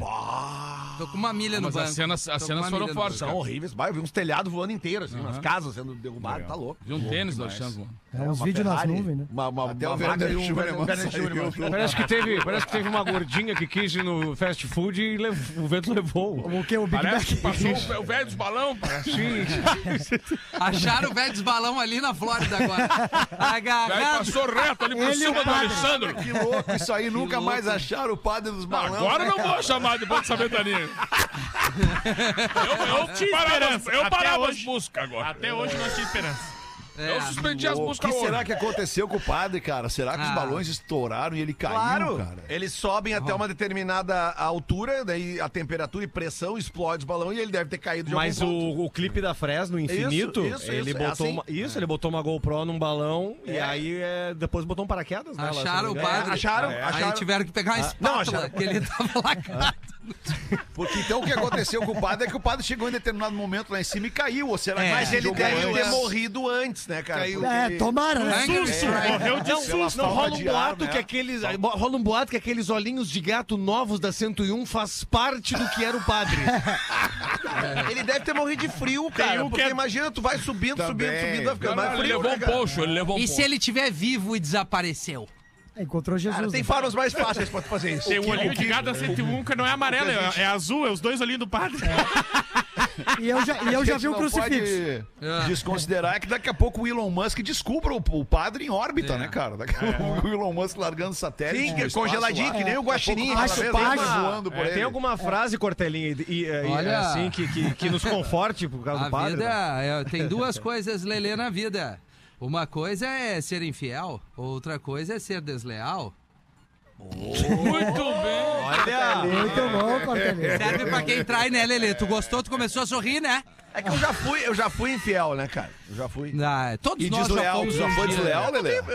Tô 0.97 1.07
com 1.07 1.17
uma 1.17 1.33
milha 1.33 1.59
no 1.59 1.65
Mas 1.67 1.73
banco. 1.73 1.87
as 1.87 1.95
cenas- 1.95 2.27
as 2.29 2.33
Tô 2.33 2.39
com 2.41 2.45
cenas 2.45 2.63
uma 2.63 2.69
foram 2.69 2.85
milha 2.85 2.93
no 2.93 2.99
fortes. 3.01 3.17
São 3.19 3.33
horríveis. 3.35 3.73
Vai, 3.73 3.89
eu 3.89 3.93
vi 3.95 3.99
uns 4.01 4.11
telhados 4.11 4.51
voando 4.53 4.71
inteiros, 4.71 5.11
assim, 5.11 5.19
umas 5.23 5.39
casas 5.39 5.73
sendo 5.73 5.95
derrubadas, 5.95 6.47
tá 6.47 6.53
louco. 6.53 6.77
Vi 6.85 6.93
um 6.93 7.09
tênis 7.09 7.37
do 7.37 7.43
Alexandre, 7.43 7.79
mano. 7.79 7.91
É, 8.13 8.29
uns 8.29 8.41
vídeos 8.41 8.65
nas 8.65 8.81
Ferrari, 8.81 8.99
nuvens, 8.99 9.17
né? 9.19 9.25
Uma, 9.31 9.47
uma, 9.47 9.71
Até 9.71 9.87
uma 9.87 9.95
o 9.95 9.99
Werner 9.99 10.09
máquina 10.09 10.29
de 10.29 10.35
um 10.35 10.43
Schumann 10.45 10.65
Werner 10.77 11.11
saiu. 11.11 11.23
Schumann. 11.51 11.71
Parece 11.71 11.95
que, 11.95 12.07
teve, 12.07 12.43
parece 12.43 12.65
que 12.65 12.71
teve 12.73 12.89
uma 12.89 13.03
gordinha 13.03 13.55
que 13.55 13.65
quis 13.65 13.95
ir 13.95 14.03
no 14.03 14.35
fast 14.35 14.67
food 14.67 15.01
e 15.01 15.17
lev- 15.17 15.57
o 15.57 15.65
vento 15.67 15.93
levou. 15.93 16.37
O 16.39 16.63
que? 16.63 16.77
O 16.77 16.85
Big 16.85 17.01
Parece 17.01 17.25
que 17.25 17.33
Mac? 17.41 17.41
passou 17.55 17.97
o- 17.97 17.99
o 18.01 18.05
velho 18.05 18.25
dos 18.25 18.35
balão, 18.35 18.75
parece. 18.75 19.11
Acharam 20.59 21.09
o 21.09 21.13
velho 21.13 21.43
balão 21.43 21.79
ali 21.79 22.01
na 22.01 22.13
Flórida 22.13 22.57
agora. 22.57 22.89
Agarrado. 23.39 24.17
passou 24.25 24.45
reto 24.53 24.85
ali 24.85 24.95
por 24.95 25.13
cima 25.15 25.43
do. 25.43 25.49
Alexandre. 25.49 26.13
Que 26.15 26.31
louco 26.33 26.71
isso 26.75 26.93
aí, 26.93 27.09
nunca 27.09 27.39
mais 27.41 27.67
acharam 27.67 28.13
o 28.13 28.17
padre 28.17 28.40
dos 28.41 28.65
balões. 28.65 28.95
Agora 28.95 29.23
né, 29.25 29.29
eu 29.31 29.37
não 29.37 29.47
vou 29.53 29.63
chamar 29.63 29.97
depois 29.99 30.21
dessa 30.21 30.35
ventania. 30.35 30.89
Eu, 32.05 32.97
eu 32.97 33.13
Tinha 33.13 33.31
parava, 33.31 33.55
esperança. 33.55 33.91
eu 33.91 34.01
Até 34.01 34.09
parava 34.09 34.43
as 34.45 34.49
hoje. 34.51 34.65
buscas 34.65 35.03
agora. 35.03 35.29
Até 35.29 35.53
hoje 35.53 35.77
nós 35.77 35.93
tinha 35.93 36.05
esperança. 36.05 36.60
É. 37.01 37.17
Eu 37.17 37.21
suspendi 37.21 37.67
as 37.67 37.77
O 37.77 37.85
buscas 37.85 38.09
que 38.11 38.15
hoje. 38.17 38.25
será 38.25 38.43
que 38.43 38.53
aconteceu 38.53 39.07
com 39.07 39.17
o 39.17 39.21
padre, 39.21 39.59
cara? 39.61 39.89
Será 39.89 40.15
que 40.17 40.23
os 40.23 40.29
Ah. 40.29 40.33
balões 40.35 40.67
estouraram 40.67 41.35
e 41.35 41.39
ele 41.41 41.53
caiu, 41.53 41.73
Claro, 41.75 42.17
cara? 42.17 42.43
eles 42.49 42.73
sobem 42.73 43.13
até 43.13 43.33
uma 43.33 43.47
determinada 43.47 44.31
altura, 44.31 45.03
daí 45.05 45.39
a 45.39 45.49
temperatura 45.49 46.03
e 46.05 46.07
pressão 46.07 46.57
explode 46.57 46.99
os 46.99 47.05
balões 47.05 47.37
e 47.37 47.41
ele 47.41 47.51
deve 47.51 47.69
ter 47.69 47.77
caído 47.77 48.09
de 48.09 48.15
Mas 48.15 48.41
algum 48.41 48.53
ponto. 48.59 48.79
o, 48.81 48.85
o 48.85 48.89
clipe 48.89 49.21
da 49.21 49.33
Fresno, 49.33 49.79
Infinito, 49.79 50.45
Isso, 50.45 50.55
isso, 50.63 50.71
ele 50.71 50.89
isso, 50.91 50.97
é 50.97 51.07
botou 51.07 51.25
assim? 51.25 51.33
uma, 51.33 51.43
isso, 51.47 51.77
ele 51.79 51.85
botou 51.85 52.09
uma 52.11 52.21
GoPro 52.21 52.65
num 52.65 52.77
balão 52.77 53.35
e 53.45 53.57
aí 53.59 53.99
é, 54.01 54.33
depois 54.33 54.65
botou 54.65 54.85
um 54.85 54.87
paraquedas 54.87 55.35
nela. 55.37 55.49
se 55.53 55.55
não 55.55 55.61
Acharam 55.63 55.81
me 55.81 55.87
o 55.87 55.91
engano. 55.99 56.07
padre. 56.15 56.33
acharam, 56.33 56.69
Aí 56.69 56.81
acharam. 56.81 57.11
tiveram 57.13 57.45
que 57.45 57.51
pegar 57.51 57.71
uma 57.73 57.79
espátula, 57.79 58.11
não, 58.11 58.19
acharam. 58.19 58.49
que 58.51 58.63
ele 58.63 58.81
tava 58.81 59.21
lacrado. 59.27 59.75
Porque 60.73 60.99
então 60.99 61.21
o 61.21 61.23
que 61.25 61.31
aconteceu 61.31 61.81
com 61.83 61.91
o 61.91 62.01
padre 62.01 62.27
é 62.27 62.29
que 62.29 62.35
o 62.35 62.39
padre 62.39 62.65
chegou 62.65 62.89
em 62.89 62.91
determinado 62.91 63.33
momento 63.35 63.71
lá 63.71 63.79
em 63.79 63.83
cima 63.83 64.07
e 64.07 64.11
caiu. 64.11 64.49
Ou 64.49 64.57
será 64.57 64.81
que 64.83 64.89
Mas 64.89 65.13
ele 65.13 65.21
jogou 65.21 65.37
deve 65.37 65.63
antes? 65.67 65.73
ter 65.83 65.89
morrido 65.89 66.49
antes, 66.49 66.87
né, 66.91 67.01
cara? 67.01 67.21
Caiu. 67.21 67.39
Porque- 67.41 67.55
É, 67.55 67.69
tomara, 67.77 68.19
né? 68.19 68.43
Anger 68.43 68.63
strike. 68.63 69.07
Morreu 69.11 69.39
de 69.41 69.49
Não, 69.49 69.61
susto. 69.61 69.97
não, 69.97 70.09
rola 70.09 70.35
um 70.35 70.43
boato 70.43 70.85
né? 70.85 70.91
que 70.91 70.97
aqueles. 70.97 71.41
Rola 71.43 71.97
um 71.97 72.03
boato 72.03 72.31
que 72.31 72.37
aqueles 72.37 72.69
olhinhos 72.69 73.09
de 73.09 73.19
gato 73.21 73.57
novos 73.57 73.99
da 73.99 74.11
101 74.11 74.65
faz 74.65 75.03
parte 75.03 75.53
do 75.55 75.67
que 75.69 75.83
era 75.83 75.97
o 75.97 76.03
padre. 76.03 76.37
Ele 77.89 78.03
deve 78.03 78.21
ter 78.21 78.33
morrido 78.33 78.61
de 78.61 78.69
frio, 78.69 79.09
cara. 79.11 79.43
um 79.43 79.49
Porque 79.49 79.63
que 79.63 79.67
é- 79.67 79.71
imagina, 79.71 80.11
tu 80.11 80.21
vai 80.21 80.37
subindo, 80.37 80.77
subindo, 80.85 81.07
Também. 81.07 81.25
subindo, 81.31 81.45
vai 81.45 81.55
ficando 81.55 81.75
mais 81.75 81.89
ele 81.93 81.97
frio, 82.01 82.17
levou 82.17 82.31
né, 82.31 82.35
um 82.35 82.39
cara? 82.39 82.51
poncho, 82.51 82.81
ele 82.81 82.93
levou 82.93 83.15
um 83.15 83.19
E 83.19 83.21
poncho. 83.23 83.33
se 83.35 83.41
ele 83.41 83.59
tiver 83.59 83.91
vivo 83.91 84.35
e 84.35 84.39
desapareceu? 84.39 85.27
Encontrou 85.81 86.17
Jesus. 86.17 86.39
Cara, 86.39 86.51
tem 86.51 86.61
né? 86.61 86.65
formas 86.65 86.93
mais 86.93 87.11
fáceis 87.13 87.49
pra 87.49 87.61
fazer 87.61 87.91
isso. 87.95 88.07
Tem 88.07 88.19
o 88.19 88.27
olhinho 88.29 88.53
de 88.55 88.65
gato 88.65 88.85
da 88.85 88.93
101 88.93 89.43
que 89.43 89.55
não 89.55 89.65
é 89.65 89.71
amarelo, 89.71 90.09
é, 90.09 90.41
é 90.41 90.45
azul, 90.45 90.85
é 90.85 90.91
os 90.91 90.99
dois 90.99 91.19
olhinhos 91.21 91.39
do 91.39 91.47
padre. 91.47 91.77
E 93.19 93.29
eu 93.29 93.43
já, 93.45 93.63
e 93.63 93.73
eu 93.73 93.85
já 93.85 93.97
vi 93.97 94.05
não 94.05 94.13
crucifixo. 94.13 95.05
pode 95.19 95.47
desconsiderar 95.47 96.19
que 96.19 96.27
daqui 96.27 96.49
a 96.49 96.53
pouco 96.53 96.81
o 96.83 96.87
Elon 96.87 97.09
Musk 97.09 97.39
descubra 97.41 97.93
o, 97.93 97.97
o 98.11 98.25
padre 98.25 98.65
em 98.65 98.69
órbita, 98.69 99.13
É. 99.13 99.17
né, 99.17 99.27
cara? 99.27 99.57
Daqui 99.57 99.73
a 99.83 99.93
pouco 99.93 100.27
o 100.27 100.31
Elon 100.33 100.53
Musk 100.53 100.77
largando 100.77 101.13
satélite. 101.15 101.63
Sim, 101.69 101.73
é 101.81 101.87
espaço 101.87 101.93
congeladinho, 101.99 102.47
lá. 102.49 102.53
que 102.55 102.63
nem 102.63 102.77
o 102.77 102.81
guaxinim. 102.83 103.33
Daqui 103.35 103.41
a 103.41 103.45
aquela 103.45 103.71
pouco 103.71 103.87
vez, 103.89 103.99
passa 104.01 104.15
né? 104.21 104.21
voando 104.29 104.51
por 104.51 104.59
É, 104.59 104.63
ele. 104.65 104.71
tem 104.73 104.83
alguma 104.83 105.17
frase, 105.17 105.57
Cortelinha, 105.57 106.15
e, 106.27 106.45
e- 106.45 106.51
Olha. 106.67 106.99
assim, 106.99 107.29
que, 107.29 107.47
que, 107.47 107.73
que 107.75 107.89
nos 107.89 108.03
conforte 108.03 108.67
por 108.67 108.83
causa 108.83 109.03
A 109.03 109.05
do 109.05 109.11
padre? 109.11 109.31
vida 109.37 109.49
né? 109.49 110.01
é- 110.01 110.03
tem 110.03 110.27
duas 110.27 110.59
coisas, 110.59 111.03
Lelê, 111.03 111.35
na 111.35 111.49
vida. 111.49 111.99
Uma 112.41 112.65
coisa 112.65 113.05
é 113.07 113.39
ser 113.39 113.61
infiel, 113.61 114.19
outra 114.35 114.79
coisa 114.79 115.13
é 115.13 115.19
ser 115.19 115.39
desleal. 115.41 116.11
Muito 116.99 118.03
bem. 118.03 118.43
Olha! 118.65 119.15
Muito 119.25 119.69
bom, 119.79 120.05
Cortelinha. 120.05 120.57
Serve 120.57 120.85
pra 120.87 121.01
quem 121.03 121.23
trai, 121.23 121.49
né, 121.51 121.65
Lelê? 121.65 121.93
Tu 121.93 122.05
gostou, 122.07 122.41
tu 122.43 122.49
começou 122.49 122.81
a 122.81 122.85
sorrir, 122.87 123.21
né? 123.21 123.43
É 123.73 123.81
que 123.81 123.89
eu 123.89 123.97
já 123.97 124.11
fui, 124.11 124.39
eu 124.45 124.53
já 124.55 124.69
fui 124.69 124.91
infiel, 124.93 125.33
né, 125.35 125.47
cara? 125.47 125.69
Eu 125.89 125.95
já 125.95 126.09
fui. 126.09 126.33
Ah, 126.43 126.77
todos 126.81 127.05
E 127.05 127.09
nós 127.11 127.21
já 127.21 127.27
desleal, 127.27 127.57
fomos 127.59 127.73
tu 127.75 127.77
já 127.79 127.85
um 127.87 127.91
foi 127.95 128.07
desleal, 128.07 128.51
Lelê? 128.51 128.81
Não, 128.81 128.87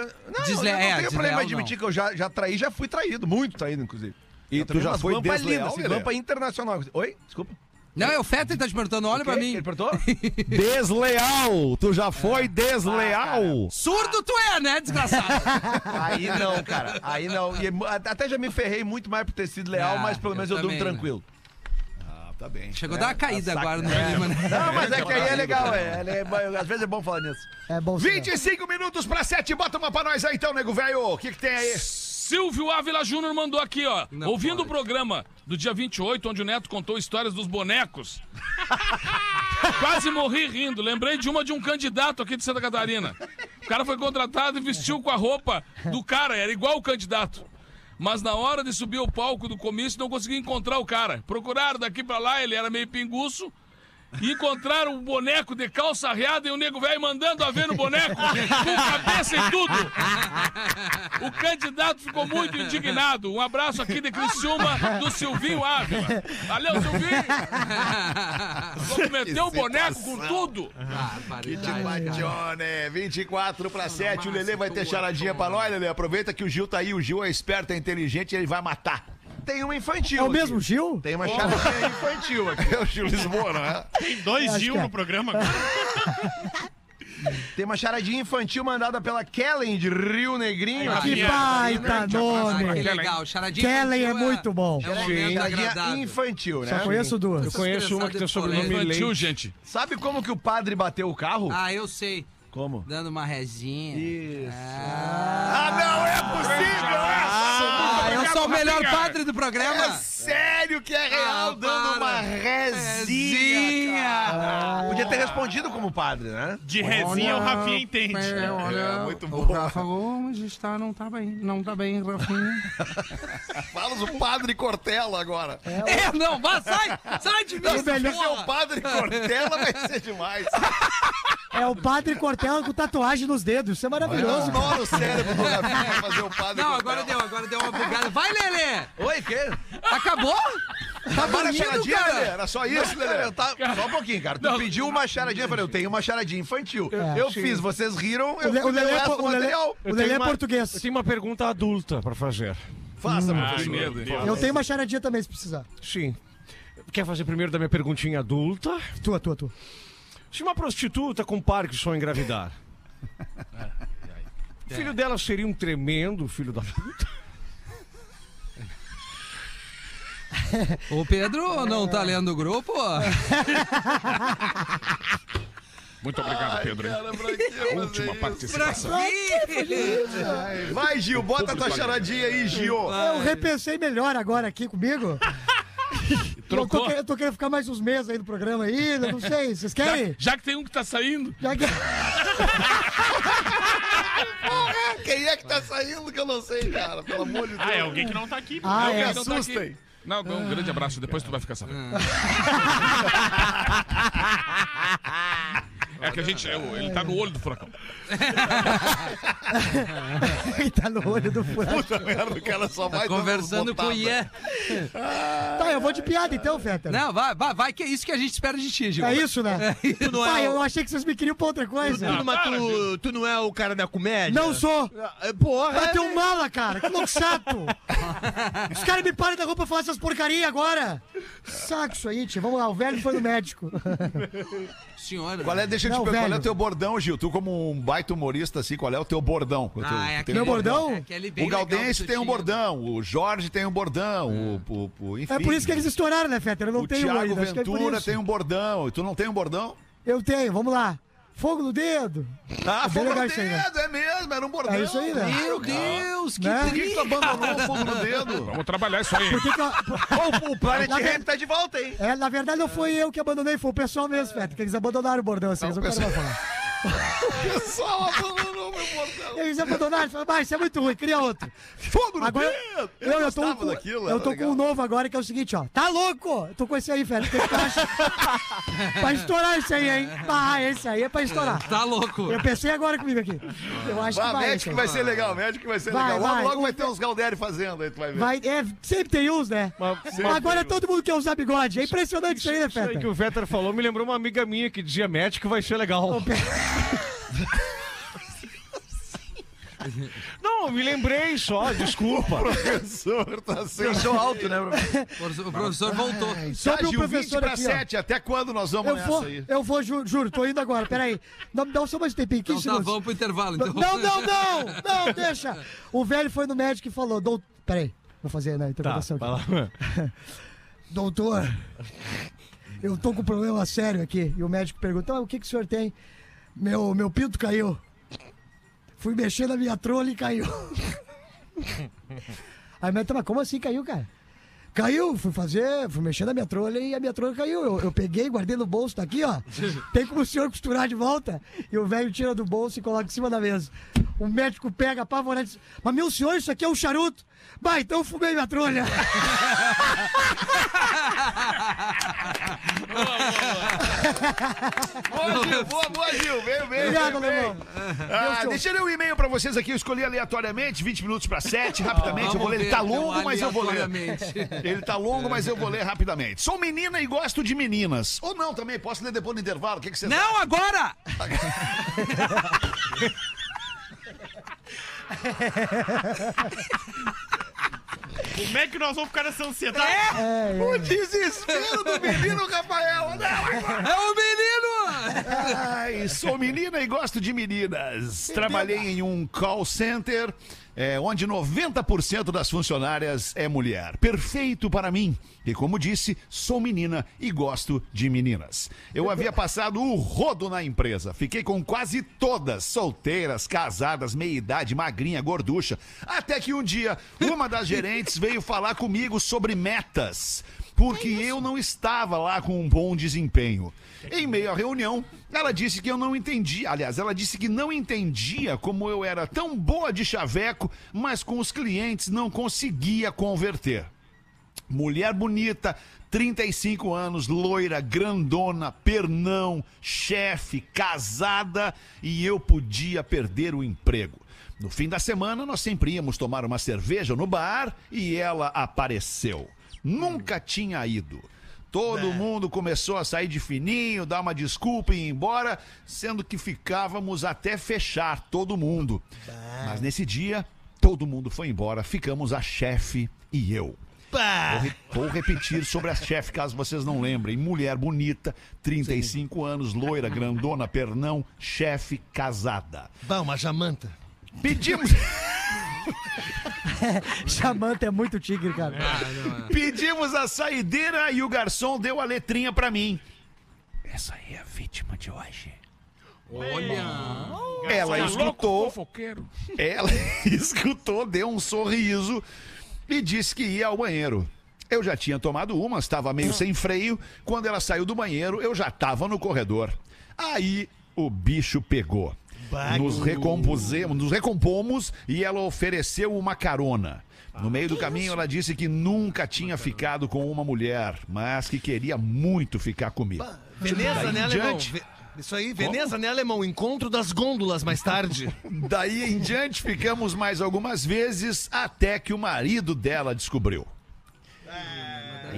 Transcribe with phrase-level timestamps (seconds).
[0.45, 1.47] Desle- eu não é, tenho desleal problema não.
[1.47, 3.27] de admitir que eu já, já traí, já fui traído.
[3.27, 4.15] Muito traído, inclusive.
[4.51, 6.15] E Eu tu já foi desleal, lindas, assim, Lelê?
[6.15, 6.81] internacional.
[6.93, 7.17] Oi?
[7.27, 7.53] Desculpa.
[7.97, 9.55] Não, é o Fetter que tá te perguntando, olha pra mim.
[9.55, 9.91] Ele perguntou?
[10.47, 11.77] Desleal!
[11.81, 13.69] Tu já foi desleal!
[13.71, 15.27] Surdo tu é, né, desgraçado?
[16.01, 16.99] Aí não, cara.
[17.03, 17.55] Aí não.
[17.57, 17.69] E
[18.07, 20.51] até já me ferrei muito mais por ter sido leal, Ah, mas pelo eu menos
[20.51, 20.91] eu, durmo também, né?
[20.93, 21.25] tranquilo.
[22.07, 22.73] Ah, tá bem.
[22.73, 24.49] Chegou a dar uma caída agora no clima, né?
[24.49, 27.21] Não, mas é que aí é legal, é, é, é- Às vezes é bom falar
[27.21, 27.41] nisso.
[27.69, 28.15] É bom sinal.
[28.15, 31.01] 25 minutos pra 7, bota uma pra nós aí então, nego velho.
[31.13, 31.79] O que que tem aí?
[31.79, 34.07] Silvio Ávila Júnior mandou aqui, ó.
[34.11, 34.69] Não Ouvindo pode.
[34.69, 38.21] o programa do dia 28, onde o Neto contou histórias dos bonecos.
[39.79, 40.83] Quase morri rindo.
[40.83, 43.15] Lembrei de uma de um candidato aqui de Santa Catarina.
[43.63, 47.45] O cara foi contratado e vestiu com a roupa do cara, era igual o candidato.
[47.99, 51.23] Mas na hora de subir ao palco do comício, não conseguiu encontrar o cara.
[51.27, 53.51] Procuraram daqui pra lá, ele era meio pinguço.
[54.21, 57.75] E encontraram o boneco de calça arreada e o nego velho mandando a ver no
[57.75, 59.75] boneco, com cabeça e tudo.
[61.27, 63.33] O candidato ficou muito indignado.
[63.33, 66.23] Um abraço aqui de Criciúma, do Silvinho Ávila.
[66.47, 67.25] Valeu, Silvinho!
[68.77, 70.73] Vamos meter o boneco com tudo.
[71.83, 74.29] Batione, 24 pra 7.
[74.29, 75.89] O Lelê vai ter charadinha pra nós, Lelê.
[75.89, 76.95] Aproveita que o Gil tá aí.
[76.95, 79.05] O Gil é esperto, é inteligente e ele vai matar.
[79.47, 80.19] Tem uma infantil.
[80.19, 80.33] É o aqui.
[80.35, 81.01] mesmo Gil?
[81.01, 82.75] Tem uma charadinha infantil aqui.
[82.75, 83.85] É o Gil Lisboa, não é?
[83.99, 84.83] Tem dois Gil é.
[84.83, 85.33] no programa.
[87.57, 90.93] Tem uma charadinha infantil mandada pela Kellen de Rio Negrinho.
[90.93, 91.15] Ah, aqui.
[91.15, 92.83] Que baita Ah, que nome.
[92.83, 93.25] legal.
[93.25, 94.81] Charadinha Kelly é infantil muito bom.
[94.85, 96.69] É um Charadinha infantil, né?
[96.69, 97.45] Só conheço duas.
[97.47, 99.15] Eu conheço uma que tem sobrenome Infantil, Leite.
[99.21, 99.55] gente.
[99.65, 101.49] Sabe como que o padre bateu o carro?
[101.53, 102.27] Ah, eu sei.
[102.51, 102.85] Como?
[102.87, 103.97] Dando uma rezinha.
[103.99, 104.53] Isso.
[104.53, 107.26] Ah, Ah, não é possível essa!
[108.27, 109.93] Ah, eu sou o melhor padre do É programa.
[109.99, 114.03] sério que é real, Ah, dando uma rezinha.
[114.03, 114.85] cara.
[114.89, 116.59] Podia ter respondido como padre, né?
[116.63, 118.17] De resinha o Rafinha entende.
[118.17, 119.39] É, muito bom.
[119.39, 121.39] O Rafa Gomes está, não tá bem.
[121.43, 122.51] Não tá bem, Rafinha.
[123.73, 125.59] Falas o padre Cortella agora.
[125.65, 126.99] É, não, vai, sai!
[127.21, 130.47] Sai de mim, Se é o padre Cortella, vai ser demais.
[131.53, 133.77] É o padre Cortella com tatuagem nos dedos.
[133.79, 134.49] Isso é maravilhoso.
[134.51, 136.77] Estoura o cérebro do Rafinha fazer o padre Não, Cortella.
[136.79, 138.11] agora deu, agora deu uma bugada.
[138.17, 138.87] Vai, Lelê!
[138.99, 139.51] Oi, quê?
[139.83, 140.35] Acabou?
[141.15, 142.27] Tá Agora a dormindo, charadinha, Lelê, cara?
[142.27, 143.25] era só isso, Lelê.
[143.25, 144.39] eu tava- Só um pouquinho, cara.
[144.39, 146.89] Tu pediu uma charadinha, eu falei, eu tenho uma charadinha infantil.
[146.93, 149.27] É, eu fiz, vocês riram, eu O, Le, o Lelê, é resto po- do o
[149.29, 149.77] Lelê, material.
[149.85, 150.73] o Lelê é uma- Eu português.
[150.81, 152.57] tenho uma pergunta adulta pra fazer.
[152.97, 154.27] Faça, Ai, professor.
[154.27, 155.67] Eu tenho uma charadinha também, se precisar.
[155.83, 156.17] Sim.
[156.91, 158.79] Quer fazer primeiro da minha perguntinha adulta?
[159.03, 159.51] Tua, tua, tua.
[160.33, 162.51] Se uma prostituta com Parkinson engravidar,
[164.71, 167.07] o filho dela seria um tremendo filho da puta?
[170.91, 172.73] O Pedro não tá lendo o grupo?
[176.03, 176.89] Muito obrigado, Pedro.
[176.89, 178.91] Cara, que Última participação.
[180.73, 182.77] Vai, Gil, bota a tua charadinha aí, Gil.
[182.93, 185.19] Eu repensei melhor agora aqui comigo.
[186.49, 189.55] Eu tô, eu tô querendo ficar mais uns meses aí no programa aí, não sei,
[189.55, 190.15] vocês querem?
[190.17, 191.35] Já que tem um que tá saindo.
[191.41, 191.65] Já que-
[195.05, 197.03] Quem é que tá saindo que eu não sei, cara?
[197.03, 197.69] Pelo amor de Deus.
[197.69, 198.61] Ah, é alguém que não tá aqui.
[198.63, 199.05] Ah, Não me é.
[199.07, 199.19] Aqui.
[199.19, 199.77] assustem.
[200.07, 201.97] Não, um grande abraço, depois tu vai ficar sabendo.
[206.01, 206.47] É que a gente.
[206.49, 207.69] é Ele tá no olho do furacão.
[210.59, 211.83] Ele tá no olho do furacão.
[211.83, 213.93] Puta merda, o cara só vai dando Conversando com o.
[213.93, 214.29] Ié.
[215.59, 216.91] Tá, eu vou de piada então, Feta.
[216.91, 219.07] Não, vai, vai, vai, que é isso que a gente espera de ti, Gil.
[219.07, 219.75] É isso, né?
[219.99, 222.07] Tu não Pai, é o- eu achei que vocês me queriam pra outra coisa.
[222.13, 222.69] Não, Mas para, Gil.
[222.69, 224.39] tu, tu não é o cara da comédia?
[224.39, 224.91] Não sou.
[225.03, 226.79] Ah, Porra, Vai é ter um mala, cara.
[226.81, 227.57] Que louco chato.
[228.73, 231.03] Os caras me param da rua pra falar essas porcaria agora.
[231.45, 232.41] Saco isso aí, tio.
[232.43, 233.71] Vamos lá, o velho foi no médico.
[234.97, 235.45] Senhora.
[235.45, 237.17] Qual é, deixa eu te perguntar, qual é o teu bordão, Gil?
[237.19, 239.67] Tu como um baita humorista, assim, qual é o teu bordão?
[239.75, 240.91] O teu- Ah, é aquele Meu bordão?
[240.93, 245.19] É aquele O Galdense tem um bordão, o Jorge tem um bordão, o, o, o-
[245.19, 245.33] enfim.
[245.35, 246.65] É por isso que eles estouraram, né, Feta?
[246.65, 247.43] Eu não O tenho um Thiago ainda.
[247.43, 248.89] É Ventura tem um bordão.
[248.89, 249.77] E tu não tem um bordão?
[250.05, 250.99] Eu tenho, vamos lá.
[251.37, 252.27] Fogo no dedo.
[252.67, 253.29] Ah, bem fogo no né?
[253.29, 254.73] dedo, é mesmo, era um bordão.
[254.75, 255.25] É isso aí, né?
[255.27, 256.61] Meu Deus, que Né?
[256.65, 258.45] Por que, que tu abandonou o fogo no dedo?
[258.47, 259.29] Vamos trabalhar isso aí.
[259.29, 259.67] Que que eu-
[260.49, 261.95] O, o Planet Ramp verdade- tá de volta, hein?
[261.99, 264.75] É, na verdade não foi eu que abandonei, foi o pessoal mesmo, Feta, que eles
[264.75, 266.56] abandonaram o bordão, assim, eles não querem mais falar.
[266.85, 269.39] O pessoal abandonou meu bordão.
[269.39, 271.51] Eles abandonaram, falaram, mas isso é muito ruim, cria outro.
[271.79, 272.91] Fogo no Agora, dedo!
[273.01, 274.49] eu, eu tô, com, daquilo, eu tô com legal.
[274.51, 275.65] um novo agora, que é o seguinte, ó.
[275.73, 276.47] Tá louco?
[276.49, 277.49] Eu tô com esse aí, Feta, tem que
[279.01, 280.09] pra estourar esse aí, hein?
[280.29, 281.63] Ah, esse aí é pra estourar.
[281.69, 282.31] Tá louco.
[282.33, 283.41] Eu pensei agora comigo aqui.
[283.89, 284.49] Eu acho que Ah, vai.
[284.49, 286.21] médico vai ser legal, médico vai ser Vai, legal.
[286.21, 286.45] Logo, vai.
[286.45, 288.19] logo vai ter uns Galdéri fazendo aí, tu vai ver.
[288.19, 289.73] Vai, é, sempre tem uns, né?
[290.35, 291.81] Agora todo mundo quer usar bigode.
[291.81, 292.99] É impressionante isso aí, né, Isso aí Feta?
[293.01, 296.23] que o Vetter falou me lembrou uma amiga minha que dizia médico vai ser legal.
[300.43, 302.39] Não, me lembrei só, desculpa.
[302.39, 303.89] professor tá sendo...
[303.91, 304.59] Pensou alto, né?
[304.61, 306.35] O professor voltou.
[306.35, 307.71] Tá, Sobre o Gil, 20 professor pra aqui, ó.
[307.71, 309.45] 7, até quando nós vamos Eu nessa vou, aí?
[309.47, 310.87] eu vou, ju- juro, tô indo agora.
[310.87, 311.21] Peraí.
[311.55, 313.73] Não, dá só mais um tempinho, 15 Então tá, vamos pro intervalo, então.
[313.75, 314.65] Não, não, não!
[314.65, 315.57] Não, deixa!
[315.93, 317.41] O velho foi no médico e falou: Dou...
[317.65, 319.53] Peraí, vou fazer na Tá, interpretação vai aqui.
[319.53, 319.71] lá.
[320.91, 321.49] Doutor,
[322.83, 324.35] eu tô com um problema sério aqui.
[324.37, 325.93] E o médico perguntou: "Ah, O que, que o senhor tem?
[326.57, 327.79] Meu, meu pinto caiu.
[328.97, 330.47] Fui mexer na minha trolha e caiu.
[332.81, 334.09] Aí o médico, mas como assim caiu, cara?
[334.73, 337.63] Caiu, fui fazer, fui mexer na minha trolha e a minha trolha caiu.
[337.63, 339.41] Eu, eu peguei, guardei no bolso, tá aqui, ó.
[339.93, 341.41] Tem como o senhor costurar de volta?
[341.71, 343.71] E o velho tira do bolso e coloca em cima da mesa.
[344.19, 347.25] O médico pega, apavorado, e diz, mas meu senhor, isso aqui é um charuto.
[347.61, 348.85] Bah, então eu fumei minha trolha.
[355.11, 356.43] Boa, Gil, boa, boa, Gil.
[356.43, 357.51] Veio, veio, Obrigado, veio, veio.
[357.51, 357.67] alemão.
[358.11, 359.71] Ah, deixa eu ler um e-mail pra vocês aqui.
[359.73, 362.35] Eu escolhi aleatoriamente, 20 minutos pra 7, rapidamente.
[362.35, 362.61] eu vou ler.
[362.61, 363.89] Ele tá longo, então, mas eu vou ler.
[364.65, 366.43] Ele tá longo, mas eu vou ler rapidamente.
[366.43, 368.19] Sou menina e gosto de meninas.
[368.23, 369.79] Ou não também, posso ler depois no intervalo.
[369.79, 370.95] O que, que vocês Não, agora!
[378.37, 379.91] Como é que nós vamos ficar nessa ansiedade?
[380.21, 383.11] É, O desespero do menino Rafael.
[383.11, 383.89] Não, agora.
[383.89, 384.26] É o menino!
[385.25, 388.31] Ai, sou menina e gosto de meninas.
[388.35, 390.35] Trabalhei em um call center
[390.77, 393.97] é, onde 90% das funcionárias é mulher.
[393.97, 395.17] Perfeito para mim.
[395.45, 398.69] E como disse, sou menina e gosto de meninas.
[398.95, 401.15] Eu havia passado o rodo na empresa.
[401.15, 405.79] Fiquei com quase todas, solteiras, casadas, meia-idade, magrinha, gorducha.
[406.07, 410.45] Até que um dia, uma das gerentes veio falar comigo sobre metas
[410.77, 413.73] porque eu não estava lá com um bom desempenho.
[414.13, 416.71] Em meio à reunião, ela disse que eu não entendia.
[416.71, 421.39] Aliás, ela disse que não entendia como eu era tão boa de chaveco, mas com
[421.39, 423.87] os clientes não conseguia converter.
[424.69, 425.77] Mulher bonita,
[426.11, 434.19] 35 anos, loira, grandona, pernão, chefe, casada e eu podia perder o emprego.
[434.61, 439.49] No fim da semana, nós sempre íamos tomar uma cerveja no bar e ela apareceu.
[439.87, 441.23] Nunca tinha ido.
[441.71, 446.39] Todo mundo começou a sair de fininho, dar uma desculpa e ir embora, sendo que
[446.39, 449.03] ficávamos até fechar todo mundo.
[449.67, 450.47] Mas nesse dia,
[450.81, 453.77] todo mundo foi embora, ficamos a chefe e eu.
[454.11, 457.37] Vou, re- vou repetir sobre a chefe, caso vocês não lembrem.
[457.37, 462.89] Mulher bonita, 35 anos, loira, grandona, pernão, chefe, casada.
[463.03, 463.91] Bah, uma jamanta.
[464.41, 464.91] Pedimos,
[467.27, 468.77] Samanta é muito tigre, cara.
[469.53, 473.01] pedimos a saideira e o garçom deu a letrinha pra mim.
[473.85, 475.53] Essa aí é a vítima de hoje.
[476.31, 476.85] Olha.
[477.69, 478.89] Ela é louco, escutou,
[479.59, 479.91] ela
[480.27, 482.23] escutou, deu um sorriso
[482.89, 484.29] e disse que ia ao banheiro.
[484.69, 486.99] Eu já tinha tomado uma, estava meio sem freio.
[487.25, 489.73] Quando ela saiu do banheiro, eu já estava no corredor.
[490.19, 492.17] Aí o bicho pegou.
[492.79, 497.05] Nos, recompusemos, nos recompomos e ela ofereceu uma carona.
[497.41, 501.59] No meio do caminho, ela disse que nunca tinha ficado com uma mulher, mas que
[501.59, 503.27] queria muito ficar comigo.
[503.61, 504.59] Veneza, Daí né, em alemão?
[505.19, 506.45] Isso aí, Veneza, né, alemão?
[506.45, 508.35] Encontro das gôndolas mais tarde.
[508.69, 513.67] Daí em diante ficamos mais algumas vezes até que o marido dela descobriu.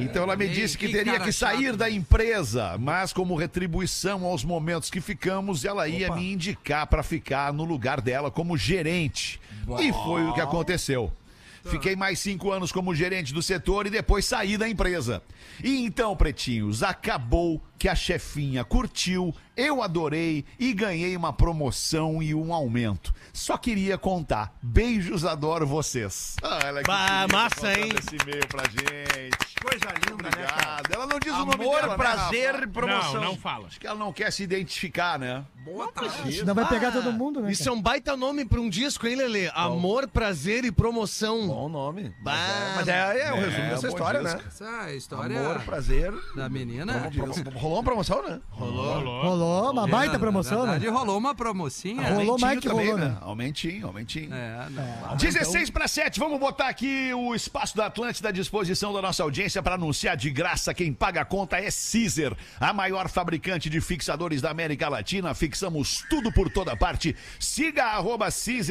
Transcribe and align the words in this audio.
Então 0.05 0.23
ela 0.23 0.37
me 0.37 0.45
Ei, 0.47 0.51
disse 0.51 0.77
que 0.77 0.87
que 0.87 0.93
teria 0.93 1.21
que 1.21 1.33
sair 1.33 1.67
chato, 1.67 1.77
da 1.77 1.91
empresa, 1.91 2.77
mas 2.79 3.13
como 3.13 3.35
retribuição 3.37 4.25
aos 4.25 4.45
momentos 4.45 4.91
que 4.91 5.01
ficamos, 5.01 5.65
ela 5.65 5.89
ia 5.89 6.15
me 6.15 6.33
indicar 6.33 6.87
para 6.87 7.03
ficar 7.03 7.53
no 7.53 7.65
lugar 7.65 8.01
dela 8.01 8.31
como 8.31 8.57
gerente. 8.57 9.41
E 9.81 9.93
foi 9.93 10.25
o 10.25 10.33
que 10.35 10.41
aconteceu. 10.41 11.13
Fiquei 11.65 11.95
mais 11.95 12.19
cinco 12.19 12.51
anos 12.51 12.73
como 12.73 12.95
gerente 12.95 13.35
do 13.35 13.43
setor 13.43 13.87
e 13.87 13.91
depois 13.91 14.25
saí 14.25 14.57
da 14.57 14.69
empresa. 14.69 15.23
E 15.63 15.85
então, 15.85 16.17
pretinhos, 16.17 16.83
acabou 16.83 17.61
que 17.79 17.89
a 17.89 17.95
chefinha 17.95 18.65
curtiu, 18.65 19.35
eu 19.57 19.83
adorei 19.83 20.45
e 20.59 20.73
ganhei 20.73 21.17
uma 21.17 21.33
promoção 21.33 22.23
e 22.23 22.35
um 22.35 22.55
aumento. 22.55 23.15
Só 23.33 23.57
queria 23.59 23.99
contar. 23.99 24.57
Beijos, 24.63 25.25
adoro 25.25 25.67
vocês. 25.67 26.37
Ah, 26.43 26.61
ela 26.65 26.81
que 26.81 26.87
Bah, 26.87 27.27
massa, 27.31 27.73
hein? 27.79 27.93
esse 27.99 28.17
e-mail 28.17 28.47
pra 28.49 28.65
gente. 28.65 29.48
Coisa 29.61 29.87
linda, 30.09 30.25
né, 30.25 30.47
cara? 30.47 30.81
Obrigado. 30.81 30.95
Ela 30.95 31.07
não 31.07 31.19
diz 31.19 31.33
o 31.33 31.39
nome 31.39 31.55
Amor, 31.55 31.81
dela, 31.81 31.89
né, 31.89 31.97
prazer 31.97 32.53
Rafa? 32.53 32.65
e 32.65 32.69
promoção. 32.69 33.15
Não, 33.15 33.21
não 33.25 33.37
fala. 33.37 33.67
Acho 33.67 33.81
que 33.81 33.87
ela 33.87 33.99
não 33.99 34.13
quer 34.13 34.33
se 34.33 34.43
identificar, 34.43 35.19
né? 35.19 35.45
Boa 35.73 35.93
tarde. 35.93 36.33
Senão 36.33 36.55
vai 36.55 36.69
pegar 36.69 36.93
todo 36.93 37.13
mundo, 37.13 37.41
né? 37.41 37.51
Isso 37.53 37.69
é 37.69 37.73
um 37.73 37.81
baita 37.81 38.17
nome 38.17 38.45
pra 38.45 38.61
um 38.61 38.69
disco, 38.69 39.07
hein, 39.07 39.17
Lelê? 39.17 39.51
Amor, 39.55 40.09
prazer 40.09 40.65
e 40.65 40.73
promoção. 40.73 41.47
Bom 41.47 41.69
nome. 41.69 42.15
Bah, 42.23 42.75
Mas 42.77 42.89
é, 42.89 43.29
é 43.29 43.33
o 43.33 43.37
resumo 43.37 43.65
É, 43.65 43.69
dessa 43.71 43.83
bom 43.83 43.89
história, 43.89 44.21
disco. 44.23 44.39
né? 44.39 44.45
Essa 44.49 44.65
é 44.65 44.81
a 44.81 44.95
história 44.95 45.41
Amor, 45.41 45.61
prazer. 45.61 46.13
da 46.35 46.49
menina. 46.49 47.11
Rolou 47.55 47.79
uma 47.79 47.83
promoção, 47.85 48.23
né? 48.29 48.41
Rolou. 48.51 49.23
Rolou 49.23 49.73
uma 49.73 49.87
baita 49.87 50.15
Na 50.15 50.19
promoção, 50.19 50.63
né? 50.65 50.73
verdade, 50.79 50.89
rolou 50.89 51.19
uma 51.19 51.35
promocinha. 51.35 52.03
Rolou 52.09 52.19
Aumentinho 52.33 52.41
mais 52.41 52.61
que 52.61 52.69
também, 52.69 52.87
rolou, 52.87 53.01
né? 53.01 53.09
né? 53.11 53.19
Aumentinho, 53.21 53.87
aumentinho. 53.87 54.35
É, 54.35 54.67
não. 54.71 55.17
16 55.17 55.71
para 55.71 55.87
7, 55.89 56.19
vamos 56.19 56.39
botar 56.39 56.69
aqui 56.69 57.13
o 57.15 57.35
espaço 57.35 57.77
da 57.77 57.87
Atlântida 57.87 58.29
à 58.29 58.33
disposição 58.33 58.93
da 58.93 59.03
nossa 59.03 59.23
audiência 59.23 59.63
para 59.63 59.75
anunciar 59.75 60.17
de 60.17 60.31
graça. 60.31 60.73
Quem 60.75 60.93
paga 60.93 61.21
a 61.23 61.25
conta 61.25 61.57
é 61.59 61.69
Caesar, 61.71 62.37
a 62.61 62.73
maior 62.73 63.09
fabricante 63.09 63.69
de 63.71 63.81
fixadores 63.81 64.41
da 64.41 64.51
América 64.51 64.89
Latina. 64.89 65.35
Fixamos 65.59 66.05
tudo 66.09 66.31
por 66.31 66.49
toda 66.49 66.77
parte. 66.77 67.17
Siga 67.41 67.87
arroba 67.87 68.29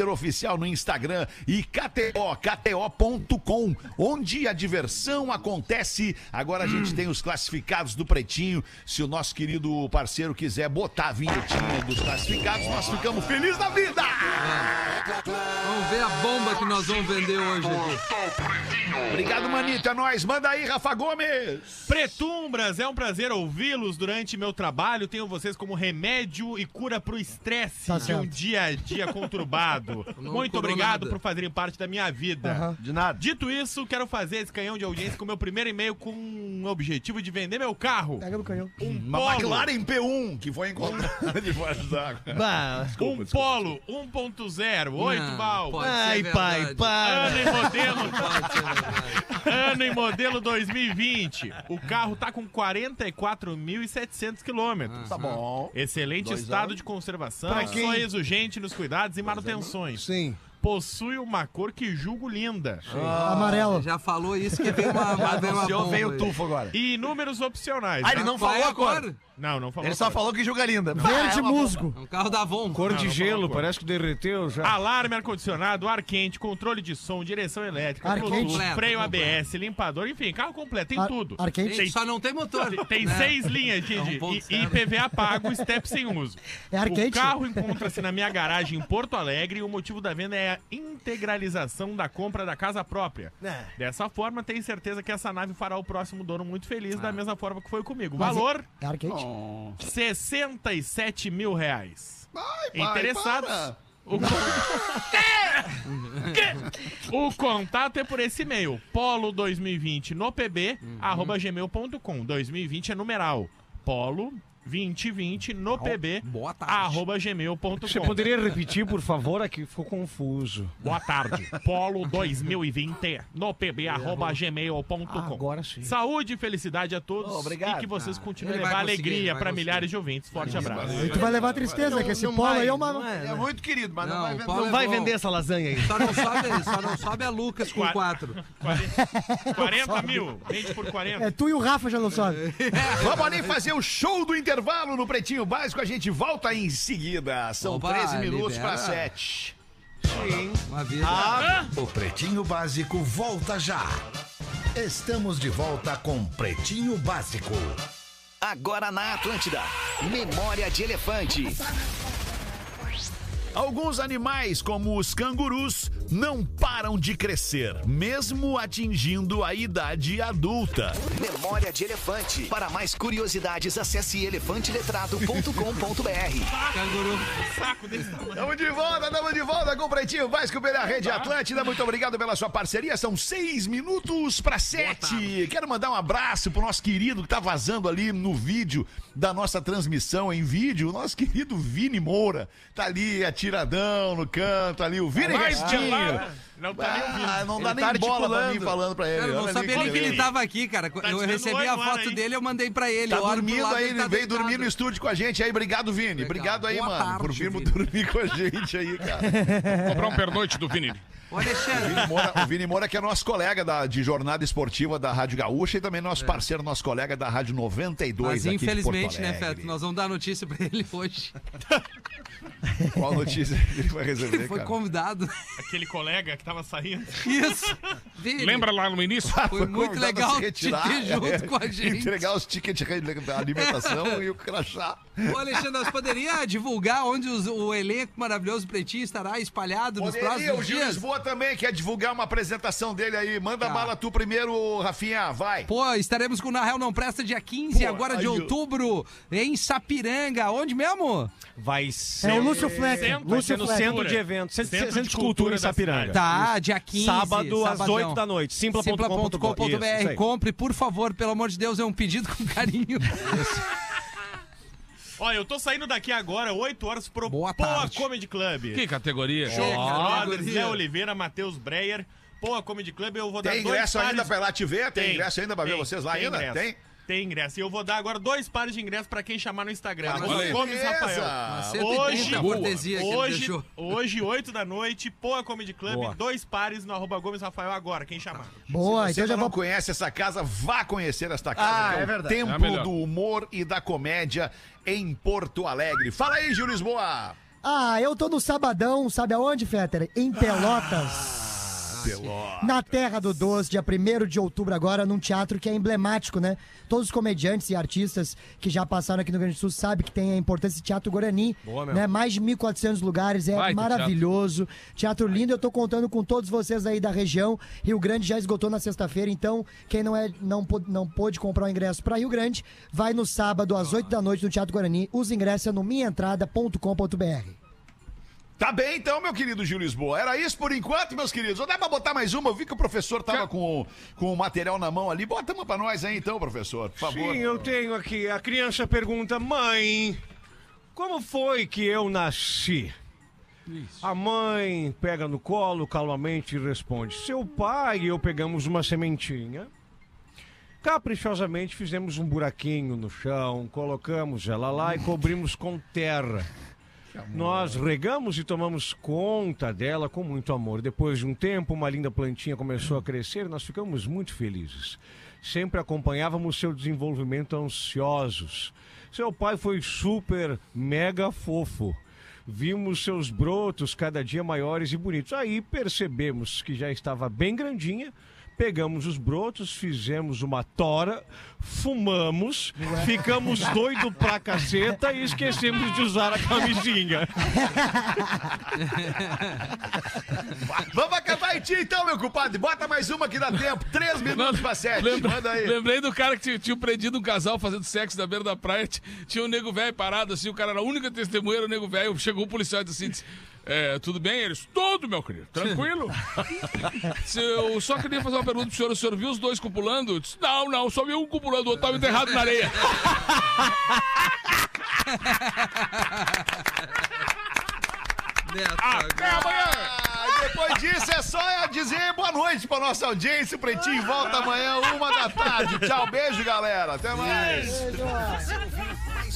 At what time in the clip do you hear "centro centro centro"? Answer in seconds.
254.55-255.03